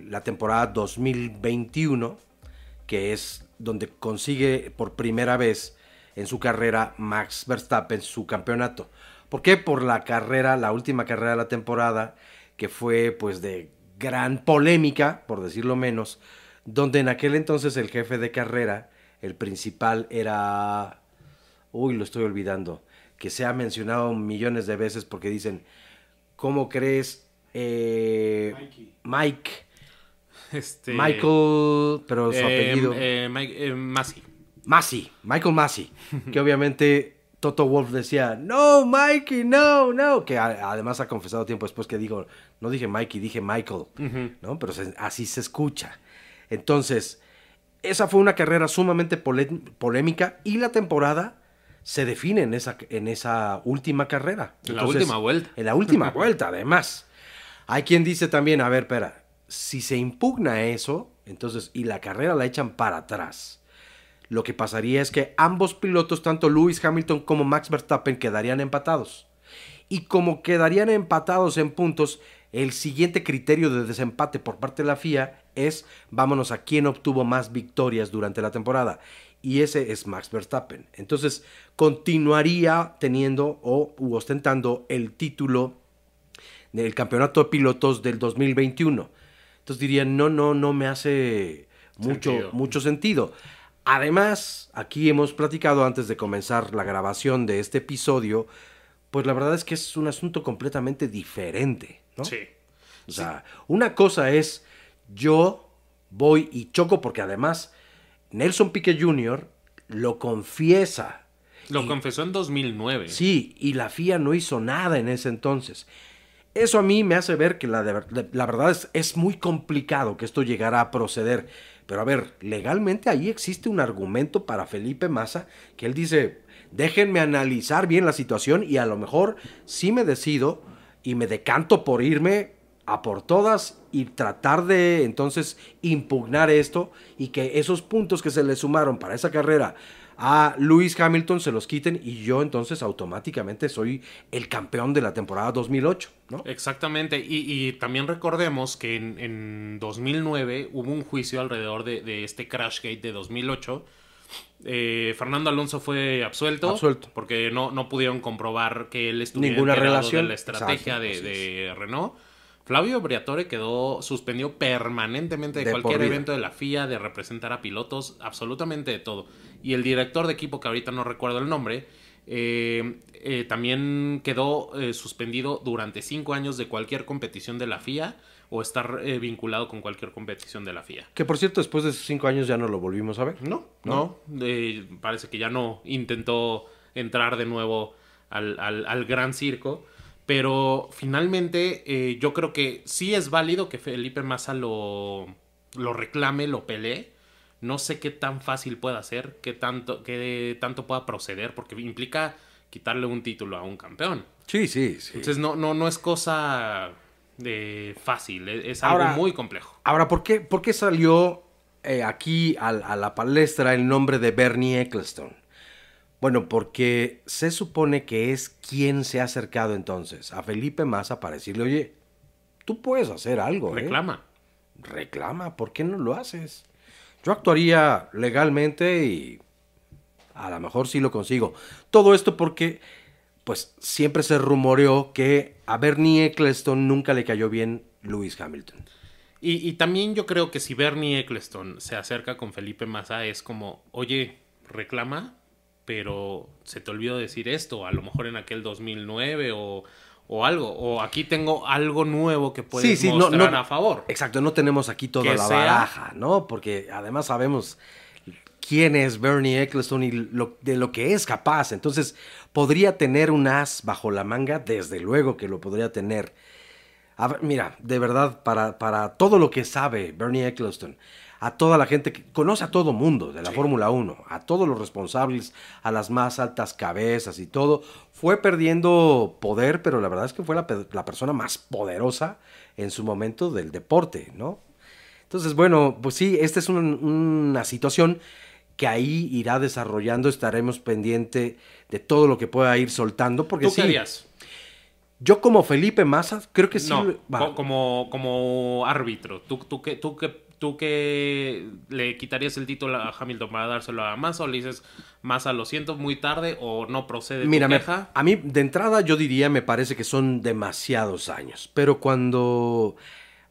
la 0.10 0.24
temporada 0.24 0.68
2021, 0.68 2.18
que 2.86 3.14
es 3.14 3.48
donde 3.60 3.90
consigue 4.00 4.72
por 4.76 4.94
primera 4.94 5.38
vez 5.38 5.78
en 6.16 6.28
su 6.28 6.40
carrera 6.40 6.94
Max 6.98 7.46
Verstappen 7.48 8.02
su 8.02 8.26
campeonato. 8.26 8.90
¿Por 9.30 9.42
qué? 9.42 9.58
Por 9.58 9.84
la 9.84 10.04
carrera, 10.04 10.58
la 10.58 10.72
última 10.72 11.06
carrera 11.06 11.32
de 11.32 11.38
la 11.38 11.48
temporada, 11.48 12.16
que 12.56 12.70
fue 12.70 13.12
pues 13.12 13.42
de 13.42 13.70
gran 14.00 14.44
polémica, 14.44 15.24
por 15.28 15.42
decirlo 15.42 15.76
menos, 15.76 16.20
donde 16.66 17.00
en 17.00 17.10
aquel 17.10 17.36
entonces 17.36 17.78
el 17.78 17.90
jefe 17.90 18.18
de 18.18 18.32
carrera, 18.32 18.90
el 19.22 19.36
principal 19.36 20.08
era... 20.10 21.02
Uy, 21.72 21.96
lo 21.96 22.04
estoy 22.04 22.24
olvidando, 22.24 22.84
que 23.18 23.30
se 23.30 23.46
ha 23.46 23.54
mencionado 23.54 24.14
millones 24.14 24.68
de 24.68 24.76
veces 24.76 25.06
porque 25.06 25.30
dicen, 25.30 25.64
¿cómo 26.36 26.70
crees? 26.70 27.28
Eh, 27.54 28.54
Mike. 29.04 29.52
Este, 30.52 30.94
Michael, 30.94 32.04
pero 32.08 32.32
su 32.32 32.40
eh, 32.40 32.44
apellido. 32.44 32.94
Eh, 32.96 33.28
Mike, 33.30 33.74
Massey. 33.74 35.12
Michael 35.24 35.54
Massey, 35.54 35.92
que 36.32 36.40
obviamente 36.40 37.18
Toto 37.40 37.68
Wolf 37.68 37.92
decía, 37.92 38.36
no, 38.36 38.86
Mikey, 38.86 39.44
no, 39.44 39.94
no, 39.94 40.26
que 40.26 40.38
además 40.38 41.00
ha 41.00 41.08
confesado 41.08 41.46
tiempo 41.46 41.66
después 41.66 41.88
que 41.88 41.98
dijo, 41.98 42.28
no 42.60 42.70
dije 42.70 42.88
Mikey, 42.88 43.20
dije 43.20 43.42
Michael, 43.42 43.86
¿no? 44.42 44.60
Pero 44.60 44.74
así 44.98 45.26
se 45.26 45.40
escucha. 45.40 46.00
Entonces, 46.50 47.22
esa 47.84 48.08
fue 48.08 48.20
una 48.20 48.36
carrera 48.36 48.68
sumamente 48.68 49.18
polémica 49.18 50.40
y 50.44 50.58
la 50.58 50.70
temporada 50.70 51.42
se 51.84 52.06
define 52.06 52.42
en 52.42 52.54
esa, 52.54 52.78
en 52.90 53.08
esa 53.08 53.62
última 53.64 54.08
carrera. 54.08 54.56
En 54.66 54.76
la 54.76 54.86
última 54.86 55.18
vuelta. 55.18 55.52
En 55.56 55.66
la 55.66 55.76
última 55.76 56.10
vuelta, 56.16 56.50
además. 56.50 57.08
Hay 57.68 57.84
quien 57.84 58.04
dice 58.04 58.28
también, 58.28 58.62
a 58.62 58.70
ver, 58.70 58.84
espera, 58.84 59.24
si 59.48 59.82
se 59.82 59.98
impugna 59.98 60.64
eso, 60.64 61.12
entonces, 61.26 61.72
y 61.74 61.84
la 61.84 62.02
carrera 62.02 62.36
la 62.36 62.46
echan 62.46 62.72
para 62.72 62.98
atrás 62.98 63.58
lo 64.30 64.44
que 64.44 64.54
pasaría 64.54 65.02
es 65.02 65.12
que 65.12 65.34
ambos 65.38 65.74
pilotos, 65.74 66.22
tanto 66.22 66.50
Lewis 66.50 66.84
Hamilton 66.84 67.22
como 67.22 67.44
Max 67.44 67.70
Verstappen, 67.70 68.18
quedarían 68.18 68.60
empatados. 68.60 69.28
Y 69.90 70.02
como 70.02 70.42
quedarían 70.42 70.90
empatados 70.90 71.58
en 71.58 71.72
puntos, 71.72 72.20
el 72.52 72.72
siguiente 72.72 73.24
criterio 73.24 73.70
de 73.70 73.86
desempate 73.86 74.40
por 74.40 74.58
parte 74.58 74.84
de 74.84 74.88
la 74.88 74.96
FIA 74.96 75.44
es 75.56 75.86
vámonos 76.12 76.52
a 76.52 76.64
quién 76.64 76.88
obtuvo 76.88 77.24
más 77.24 77.52
victorias 77.52 78.12
durante 78.12 78.42
la 78.42 78.52
temporada. 78.52 79.00
Y 79.42 79.62
ese 79.62 79.92
es 79.92 80.08
Max 80.08 80.32
Verstappen. 80.32 80.88
Entonces 80.94 81.44
continuaría 81.76 82.96
teniendo 83.00 83.60
o 83.62 83.96
ostentando 84.12 84.86
el 84.90 85.12
título 85.12 85.76
del 86.72 86.96
campeonato 86.96 87.44
de 87.44 87.50
pilotos 87.50 88.02
del 88.02 88.20
2021. 88.20 89.10
Entonces 89.60 89.80
dirían, 89.80 90.16
no, 90.16 90.30
no, 90.30 90.54
no 90.54 90.74
me 90.74 90.88
hace 90.88 91.68
mucho, 91.98 92.50
mucho 92.54 92.80
sentido. 92.80 93.34
Además, 93.86 94.70
aquí 94.74 95.10
hemos 95.10 95.34
platicado 95.34 95.86
antes 95.86 96.08
de 96.08 96.18
comenzar 96.18 96.74
la 96.74 96.84
grabación 96.84 97.46
de 97.46 97.60
este 97.60 97.80
episodio, 97.80 98.48
pues 99.12 99.26
la 99.26 99.34
verdad 99.34 99.54
es 99.54 99.64
que 99.64 99.76
es 99.76 99.96
un 99.96 100.08
asunto 100.08 100.44
completamente 100.44 101.08
diferente, 101.08 102.02
¿no? 102.18 102.26
Sí. 102.26 102.40
O 103.08 103.12
sea, 103.12 103.46
una 103.68 103.96
cosa 103.96 104.32
es 104.32 104.66
yo 105.14 105.70
voy 106.10 106.50
y 106.52 106.72
choco 106.72 107.00
porque 107.02 107.22
además 107.22 107.74
Nelson 108.32 108.72
Piquet 108.72 109.02
Jr. 109.02 109.48
lo 109.88 110.20
confiesa. 110.20 111.22
Lo 111.70 111.86
confesó 111.86 112.24
en 112.24 112.32
2009. 112.32 113.10
Sí, 113.10 113.56
y 113.60 113.74
la 113.74 113.90
FIA 113.90 114.20
no 114.20 114.34
hizo 114.34 114.60
nada 114.60 115.00
en 115.00 115.10
ese 115.10 115.30
entonces. 115.30 115.88
Eso 116.54 116.80
a 116.80 116.82
mí 116.82 117.04
me 117.04 117.16
hace 117.16 117.36
ver 117.36 117.58
que 117.58 117.68
la, 117.68 117.84
la 117.84 118.46
verdad 118.46 118.72
es, 118.72 118.90
es 118.94 119.18
muy 119.18 119.36
complicado 119.36 120.18
que 120.18 120.26
esto 120.26 120.44
llegara 120.44 120.82
a 120.82 120.92
proceder. 120.92 121.48
Pero 121.86 122.02
a 122.02 122.06
ver, 122.06 122.36
legalmente 122.42 123.10
ahí 123.10 123.30
existe 123.30 123.70
un 123.70 123.80
argumento 123.80 124.46
para 124.46 124.66
Felipe 124.66 125.08
Massa 125.08 125.48
que 125.76 125.86
él 125.86 125.94
dice, 125.94 126.42
déjenme 126.72 127.20
analizar 127.20 127.88
bien 127.88 128.06
la 128.06 128.14
situación 128.14 128.64
y 128.64 128.78
a 128.78 128.86
lo 128.86 128.98
mejor 128.98 129.36
sí 129.66 129.92
me 129.92 130.04
decido 130.04 130.62
y 131.08 131.16
me 131.16 131.26
decanto 131.26 131.86
por 131.86 132.04
irme 132.04 132.52
a 132.86 133.02
por 133.02 133.22
todas 133.22 133.82
y 133.94 134.04
tratar 134.04 134.66
de 134.66 135.06
entonces 135.06 135.58
impugnar 135.82 136.50
esto 136.50 136.92
y 137.18 137.30
que 137.30 137.60
esos 137.60 137.82
puntos 137.82 138.22
que 138.22 138.30
se 138.30 138.44
le 138.44 138.58
sumaron 138.58 139.00
para 139.00 139.16
esa 139.16 139.32
carrera 139.32 139.76
a 140.18 140.54
Lewis 140.60 141.00
Hamilton 141.00 141.40
se 141.40 141.54
los 141.54 141.66
quiten 141.66 142.02
y 142.04 142.24
yo 142.24 142.42
entonces 142.42 142.84
automáticamente 142.84 143.70
soy 143.70 144.02
el 144.34 144.50
campeón 144.50 144.94
de 144.94 145.00
la 145.00 145.14
temporada 145.14 145.54
2008, 145.54 146.10
¿no? 146.30 146.44
Exactamente, 146.46 147.24
y, 147.26 147.72
también 147.74 148.06
recordemos 148.06 148.76
que 148.76 148.98
en, 148.98 149.80
2009 149.80 150.72
hubo 150.74 150.92
un 150.92 151.06
juicio 151.06 151.40
alrededor 151.40 151.86
de, 151.86 152.26
este 152.26 152.50
Crashgate 152.50 153.00
de 153.00 153.14
2008. 153.14 153.86
Eh, 154.66 155.16
Fernando 155.18 155.50
Alonso 155.50 155.80
fue 155.80 156.24
absuelto, 156.24 156.72
absuelto. 156.72 157.10
porque 157.14 157.52
no, 157.52 157.72
no 157.72 157.88
pudieron 157.90 158.20
comprobar 158.20 158.90
que 158.90 159.10
él 159.10 159.22
estuviera 159.22 159.56
Ninguna 159.56 159.76
relación 159.76 160.24
de 160.24 160.30
la 160.30 160.34
estrategia 160.36 161.00
de 161.00 161.74
Renault. 161.78 162.16
Flavio 162.68 163.00
Briatore 163.00 163.48
quedó 163.48 164.02
suspendido 164.02 164.56
permanentemente 164.58 165.64
de, 165.64 165.72
cualquier 165.72 166.02
evento 166.02 166.34
de 166.34 166.40
la 166.40 166.52
FIA, 166.52 166.86
de 166.86 167.00
representar 167.00 167.54
a 167.54 167.62
pilotos, 167.62 168.18
absolutamente 168.20 168.92
de 168.92 169.00
todo. 169.00 169.26
Y 169.64 169.74
el 169.74 169.84
director 169.84 170.28
de 170.28 170.34
equipo, 170.34 170.60
que 170.60 170.68
ahorita 170.68 170.92
no 170.92 171.06
recuerdo 171.06 171.38
el 171.38 171.48
nombre, 171.48 171.88
eh, 172.28 173.00
eh, 173.14 173.46
también 173.46 174.22
quedó 174.24 174.80
eh, 174.80 174.94
suspendido 174.94 175.62
durante 175.64 176.02
cinco 176.02 176.34
años 176.34 176.58
de 176.58 176.68
cualquier 176.68 177.06
competición 177.06 177.58
de 177.58 177.68
la 177.68 177.80
FIA 177.80 178.16
o 178.50 178.62
estar 178.62 179.02
vinculado 179.20 179.68
con 179.68 179.82
cualquier 179.82 180.12
competición 180.12 180.64
de 180.64 180.72
la 180.72 180.82
FIA. 180.82 181.06
Que 181.14 181.26
por 181.26 181.38
cierto, 181.38 181.60
después 181.60 181.84
de 181.84 181.90
esos 181.90 182.06
cinco 182.06 182.28
años 182.28 182.48
ya 182.48 182.58
no 182.58 182.70
lo 182.70 182.80
volvimos 182.80 183.20
a 183.20 183.26
ver. 183.26 183.42
No, 183.42 183.66
no, 183.84 184.20
parece 185.02 185.28
que 185.28 185.38
ya 185.38 185.50
no 185.50 185.82
intentó 185.84 186.66
entrar 186.96 187.36
de 187.36 187.46
nuevo 187.46 187.96
al, 188.30 188.58
al 188.60 189.06
gran 189.06 189.34
circo. 189.34 189.84
Pero 190.28 190.90
finalmente 190.92 191.84
eh, 191.88 192.20
yo 192.20 192.34
creo 192.34 192.52
que 192.52 192.84
sí 192.86 193.16
es 193.16 193.30
válido 193.30 193.70
que 193.70 193.78
Felipe 193.78 194.22
Massa 194.24 194.54
lo, 194.54 195.26
lo 195.78 195.94
reclame, 195.94 196.48
lo 196.48 196.68
pelee. 196.68 197.14
No 197.62 197.78
sé 197.78 198.00
qué 198.00 198.12
tan 198.12 198.42
fácil 198.42 198.78
pueda 198.78 199.02
ser, 199.04 199.38
qué 199.42 199.54
tanto, 199.54 200.04
qué 200.04 200.58
tanto 200.62 200.86
pueda 200.86 201.06
proceder, 201.06 201.56
porque 201.56 201.80
implica 201.80 202.36
quitarle 202.70 203.06
un 203.06 203.24
título 203.24 203.58
a 203.58 203.64
un 203.64 203.78
campeón. 203.78 204.26
Sí, 204.46 204.68
sí, 204.68 205.00
sí. 205.00 205.14
Entonces 205.16 205.38
no, 205.38 205.56
no, 205.56 205.74
no 205.74 205.88
es 205.88 205.98
cosa 205.98 206.92
de 207.38 207.96
fácil, 208.04 208.48
es, 208.50 208.84
algo 208.84 209.06
muy 209.16 209.34
complejo. 209.34 209.80
Ahora, 209.84 210.08
¿por 210.08 210.24
qué, 210.24 210.40
por 210.40 210.62
qué 210.62 210.74
salió 210.74 211.44
eh, 211.84 212.04
aquí 212.04 212.56
a, 212.60 212.70
a, 212.70 212.96
la 212.96 213.16
palestra 213.16 213.74
el 213.74 213.88
nombre 213.88 214.20
de 214.20 214.32
Bernie 214.32 214.82
Ecclestone? 214.82 215.36
Bueno, 216.20 216.50
porque 216.50 217.22
se 217.28 217.52
supone 217.52 218.06
que 218.06 218.32
es 218.32 218.50
quien 218.50 219.04
se 219.04 219.22
ha 219.22 219.26
acercado 219.26 219.76
entonces 219.76 220.34
a 220.34 220.42
Felipe 220.42 220.84
Massa 220.84 221.20
para 221.20 221.36
decirle, 221.36 221.64
oye, 221.64 221.94
tú 222.66 222.82
puedes 222.82 223.10
hacer 223.10 223.40
algo. 223.40 223.78
¿eh? 223.78 223.82
Reclama. 223.82 224.24
Reclama, 224.82 225.56
¿por 225.56 225.74
qué 225.74 225.84
no 225.84 225.98
lo 225.98 226.16
haces? 226.16 226.66
Yo 227.28 227.34
actuaría 227.34 228.08
legalmente 228.14 229.04
y 229.06 229.40
a 230.34 230.50
lo 230.50 230.62
mejor 230.62 230.88
sí 230.88 231.02
lo 231.02 231.12
consigo. 231.12 231.54
Todo 231.92 232.14
esto 232.14 232.38
porque, 232.38 232.80
pues, 233.44 233.76
siempre 233.80 234.24
se 234.24 234.38
rumoreó 234.38 235.12
que 235.12 235.58
a 235.66 235.76
Bernie 235.76 236.24
Ecclestone 236.24 236.84
nunca 236.84 237.14
le 237.14 237.26
cayó 237.26 237.50
bien 237.50 237.84
Lewis 238.02 238.40
Hamilton. 238.40 238.80
Y, 239.42 239.74
también 239.74 240.16
yo 240.16 240.26
creo 240.26 240.52
que 240.52 240.62
si 240.62 240.74
Bernie 240.74 241.20
Ecclestone 241.20 241.82
se 241.82 241.98
acerca 241.98 242.38
con 242.38 242.54
Felipe 242.54 242.86
Massa 242.86 243.26
es 243.26 243.44
como, 243.44 243.84
oye, 243.92 244.38
reclama, 244.70 245.36
pero 245.84 246.48
se 246.64 246.80
te 246.80 246.92
olvidó 246.92 247.18
decir 247.18 247.50
esto, 247.50 247.86
a 247.86 247.92
lo 247.92 248.04
mejor 248.04 248.28
en 248.28 248.38
aquel 248.38 248.64
2009 248.64 249.52
o, 249.54 249.84
o 250.28 250.46
algo. 250.46 250.70
O 250.70 251.02
aquí 251.02 251.24
tengo 251.24 251.66
algo 251.68 252.06
nuevo 252.06 252.54
que 252.54 252.64
puedes 252.64 253.04
mostrar 253.06 253.56
a 253.56 253.64
favor. 253.64 254.06
Exacto, 254.08 254.42
no 254.42 254.54
tenemos 254.54 254.90
aquí 254.90 255.08
toda 255.08 255.34
la 255.34 255.48
baraja, 255.48 256.12
¿no? 256.16 256.48
Porque 256.48 256.90
además 256.92 257.28
sabemos 257.28 257.78
quién 258.68 258.96
es 258.96 259.20
Bernie 259.22 259.62
Eccleston 259.62 260.04
y 260.04 260.12
de 260.12 260.76
lo 260.76 260.92
que 260.92 261.14
es 261.14 261.26
capaz. 261.26 261.72
Entonces, 261.72 262.16
podría 262.52 262.98
tener 262.98 263.32
un 263.32 263.48
as 263.48 263.82
bajo 263.84 264.12
la 264.12 264.24
manga, 264.24 264.60
desde 264.60 265.00
luego 265.00 265.38
que 265.38 265.48
lo 265.48 265.62
podría 265.62 265.92
tener. 265.92 266.34
mira, 267.42 267.76
de 267.80 268.00
verdad, 268.00 268.44
para, 268.44 268.78
para 268.78 269.16
todo 269.18 269.40
lo 269.40 269.50
que 269.50 269.64
sabe 269.64 270.12
Bernie 270.12 270.48
Eccleston, 270.48 270.98
a 271.40 271.58
toda 271.58 271.78
la 271.78 271.86
gente 271.86 272.12
que 272.12 272.24
conoce 272.32 272.64
a 272.64 272.72
todo 272.72 272.94
mundo 272.94 273.32
de 273.32 273.42
la 273.42 273.52
Fórmula 273.52 273.90
1, 273.90 274.26
a 274.28 274.42
todos 274.42 274.68
los 274.68 274.80
responsables, 274.80 275.54
a 275.84 275.92
las 275.92 276.10
más 276.10 276.40
altas 276.40 276.74
cabezas 276.74 277.40
y 277.40 277.46
todo, 277.46 277.84
fue 278.12 278.42
perdiendo 278.42 279.38
poder, 279.40 279.82
pero 279.82 280.02
la 280.02 280.10
verdad 280.10 280.26
es 280.26 280.34
que 280.34 280.44
fue 280.44 280.56
la, 280.56 280.66
persona 280.66 281.34
más 281.34 281.58
poderosa 281.58 282.38
en 282.76 282.92
su 282.92 283.04
momento 283.04 283.52
del 283.52 283.72
deporte, 283.72 284.32
¿no? 284.36 284.60
Entonces, 285.24 285.56
bueno, 285.56 285.98
pues 286.02 286.16
sí, 286.16 286.38
esta 286.40 286.60
es 286.60 286.70
una 286.70 287.64
situación 287.66 288.20
que 288.78 288.88
ahí 288.88 289.28
irá 289.32 289.60
desarrollando, 289.60 290.30
estaremos 290.30 290.80
pendiente 290.80 291.58
de 291.90 292.00
todo 292.00 292.28
lo 292.28 292.38
que 292.38 292.48
pueda 292.48 292.78
ir 292.78 292.90
soltando, 292.90 293.48
porque 293.48 293.66
¿Tú 293.66 293.74
qué 293.76 293.82
harías? 293.82 294.26
Yo 295.20 295.42
como 295.42 295.64
Felipe 295.64 296.06
Massa, 296.06 296.44
creo 296.54 296.70
que 296.70 296.80
sí. 296.80 296.94
No, 297.28 297.56
como, 297.56 298.08
como 298.12 298.86
árbitro, 298.86 299.42
¿tú, 299.42 299.58
tú, 299.58 299.82
qué, 299.82 299.96
tú 299.96 300.16
qué 300.16 300.47
¿Tú 300.60 300.76
que 300.76 301.70
le 301.90 302.18
quitarías 302.18 302.58
el 302.58 302.66
título 302.66 302.98
a 302.98 303.14
Hamilton 303.18 303.52
para 303.52 303.68
dárselo 303.68 304.04
a 304.04 304.16
Massa 304.16 304.44
o 304.44 304.48
le 304.48 304.58
dices 304.58 304.84
Massa 305.22 305.54
lo 305.54 305.66
siento 305.66 305.96
muy 305.96 306.16
tarde 306.16 306.58
o 306.60 306.88
no 306.88 307.06
procede 307.06 307.46
Mira, 307.46 307.70
a 308.14 308.24
mí 308.24 308.36
de 308.36 308.62
entrada 308.62 309.02
yo 309.02 309.18
diría 309.18 309.50
me 309.50 309.62
parece 309.62 309.96
que 309.96 310.04
son 310.04 310.42
demasiados 310.42 311.30
años, 311.30 311.70
pero 311.74 312.00
cuando 312.00 312.96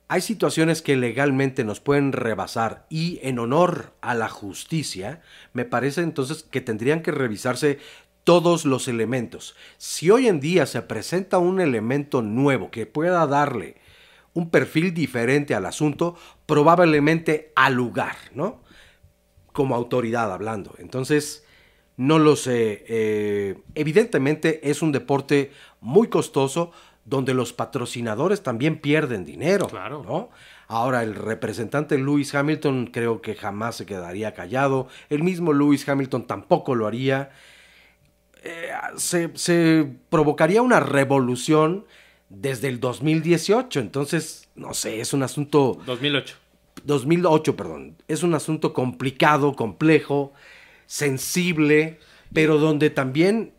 hay 0.08 0.20
situaciones 0.20 0.82
que 0.82 0.96
legalmente 0.96 1.64
nos 1.64 1.80
pueden 1.80 2.12
rebasar 2.12 2.86
y 2.88 3.20
en 3.22 3.38
honor 3.38 3.92
a 4.00 4.14
la 4.14 4.28
justicia, 4.28 5.20
me 5.52 5.64
parece 5.64 6.02
entonces 6.02 6.44
que 6.44 6.60
tendrían 6.60 7.02
que 7.02 7.10
revisarse 7.10 7.78
todos 8.22 8.64
los 8.64 8.88
elementos. 8.88 9.54
Si 9.78 10.10
hoy 10.10 10.26
en 10.26 10.40
día 10.40 10.66
se 10.66 10.82
presenta 10.82 11.38
un 11.38 11.60
elemento 11.60 12.22
nuevo 12.22 12.70
que 12.72 12.86
pueda 12.86 13.26
darle 13.26 13.76
un 14.36 14.50
perfil 14.50 14.92
diferente 14.92 15.54
al 15.54 15.64
asunto, 15.64 16.14
probablemente 16.44 17.52
al 17.56 17.72
lugar, 17.72 18.16
¿no? 18.34 18.60
Como 19.52 19.74
autoridad 19.74 20.30
hablando. 20.30 20.74
Entonces, 20.78 21.46
no 21.96 22.18
lo 22.18 22.36
sé. 22.36 22.84
Eh, 22.86 23.58
evidentemente 23.74 24.70
es 24.70 24.82
un 24.82 24.92
deporte 24.92 25.52
muy 25.80 26.08
costoso 26.08 26.70
donde 27.06 27.32
los 27.32 27.54
patrocinadores 27.54 28.42
también 28.42 28.78
pierden 28.78 29.24
dinero. 29.24 29.68
Claro. 29.68 30.02
¿no? 30.06 30.28
Ahora, 30.68 31.02
el 31.02 31.14
representante 31.14 31.96
Lewis 31.96 32.34
Hamilton 32.34 32.88
creo 32.92 33.22
que 33.22 33.36
jamás 33.36 33.76
se 33.76 33.86
quedaría 33.86 34.34
callado. 34.34 34.88
El 35.08 35.22
mismo 35.22 35.54
Lewis 35.54 35.88
Hamilton 35.88 36.26
tampoco 36.26 36.74
lo 36.74 36.86
haría. 36.86 37.30
Eh, 38.42 38.68
se, 38.96 39.30
se 39.34 39.90
provocaría 40.10 40.60
una 40.60 40.80
revolución 40.80 41.86
desde 42.28 42.68
el 42.68 42.80
2018. 42.80 43.80
Entonces, 43.80 44.48
no 44.54 44.74
sé, 44.74 45.00
es 45.00 45.12
un 45.12 45.22
asunto... 45.22 45.78
2008. 45.86 46.36
2008, 46.84 47.56
perdón. 47.56 47.96
Es 48.08 48.22
un 48.22 48.34
asunto 48.34 48.72
complicado, 48.72 49.54
complejo, 49.54 50.32
sensible, 50.86 51.98
pero 52.32 52.58
donde 52.58 52.90
también, 52.90 53.52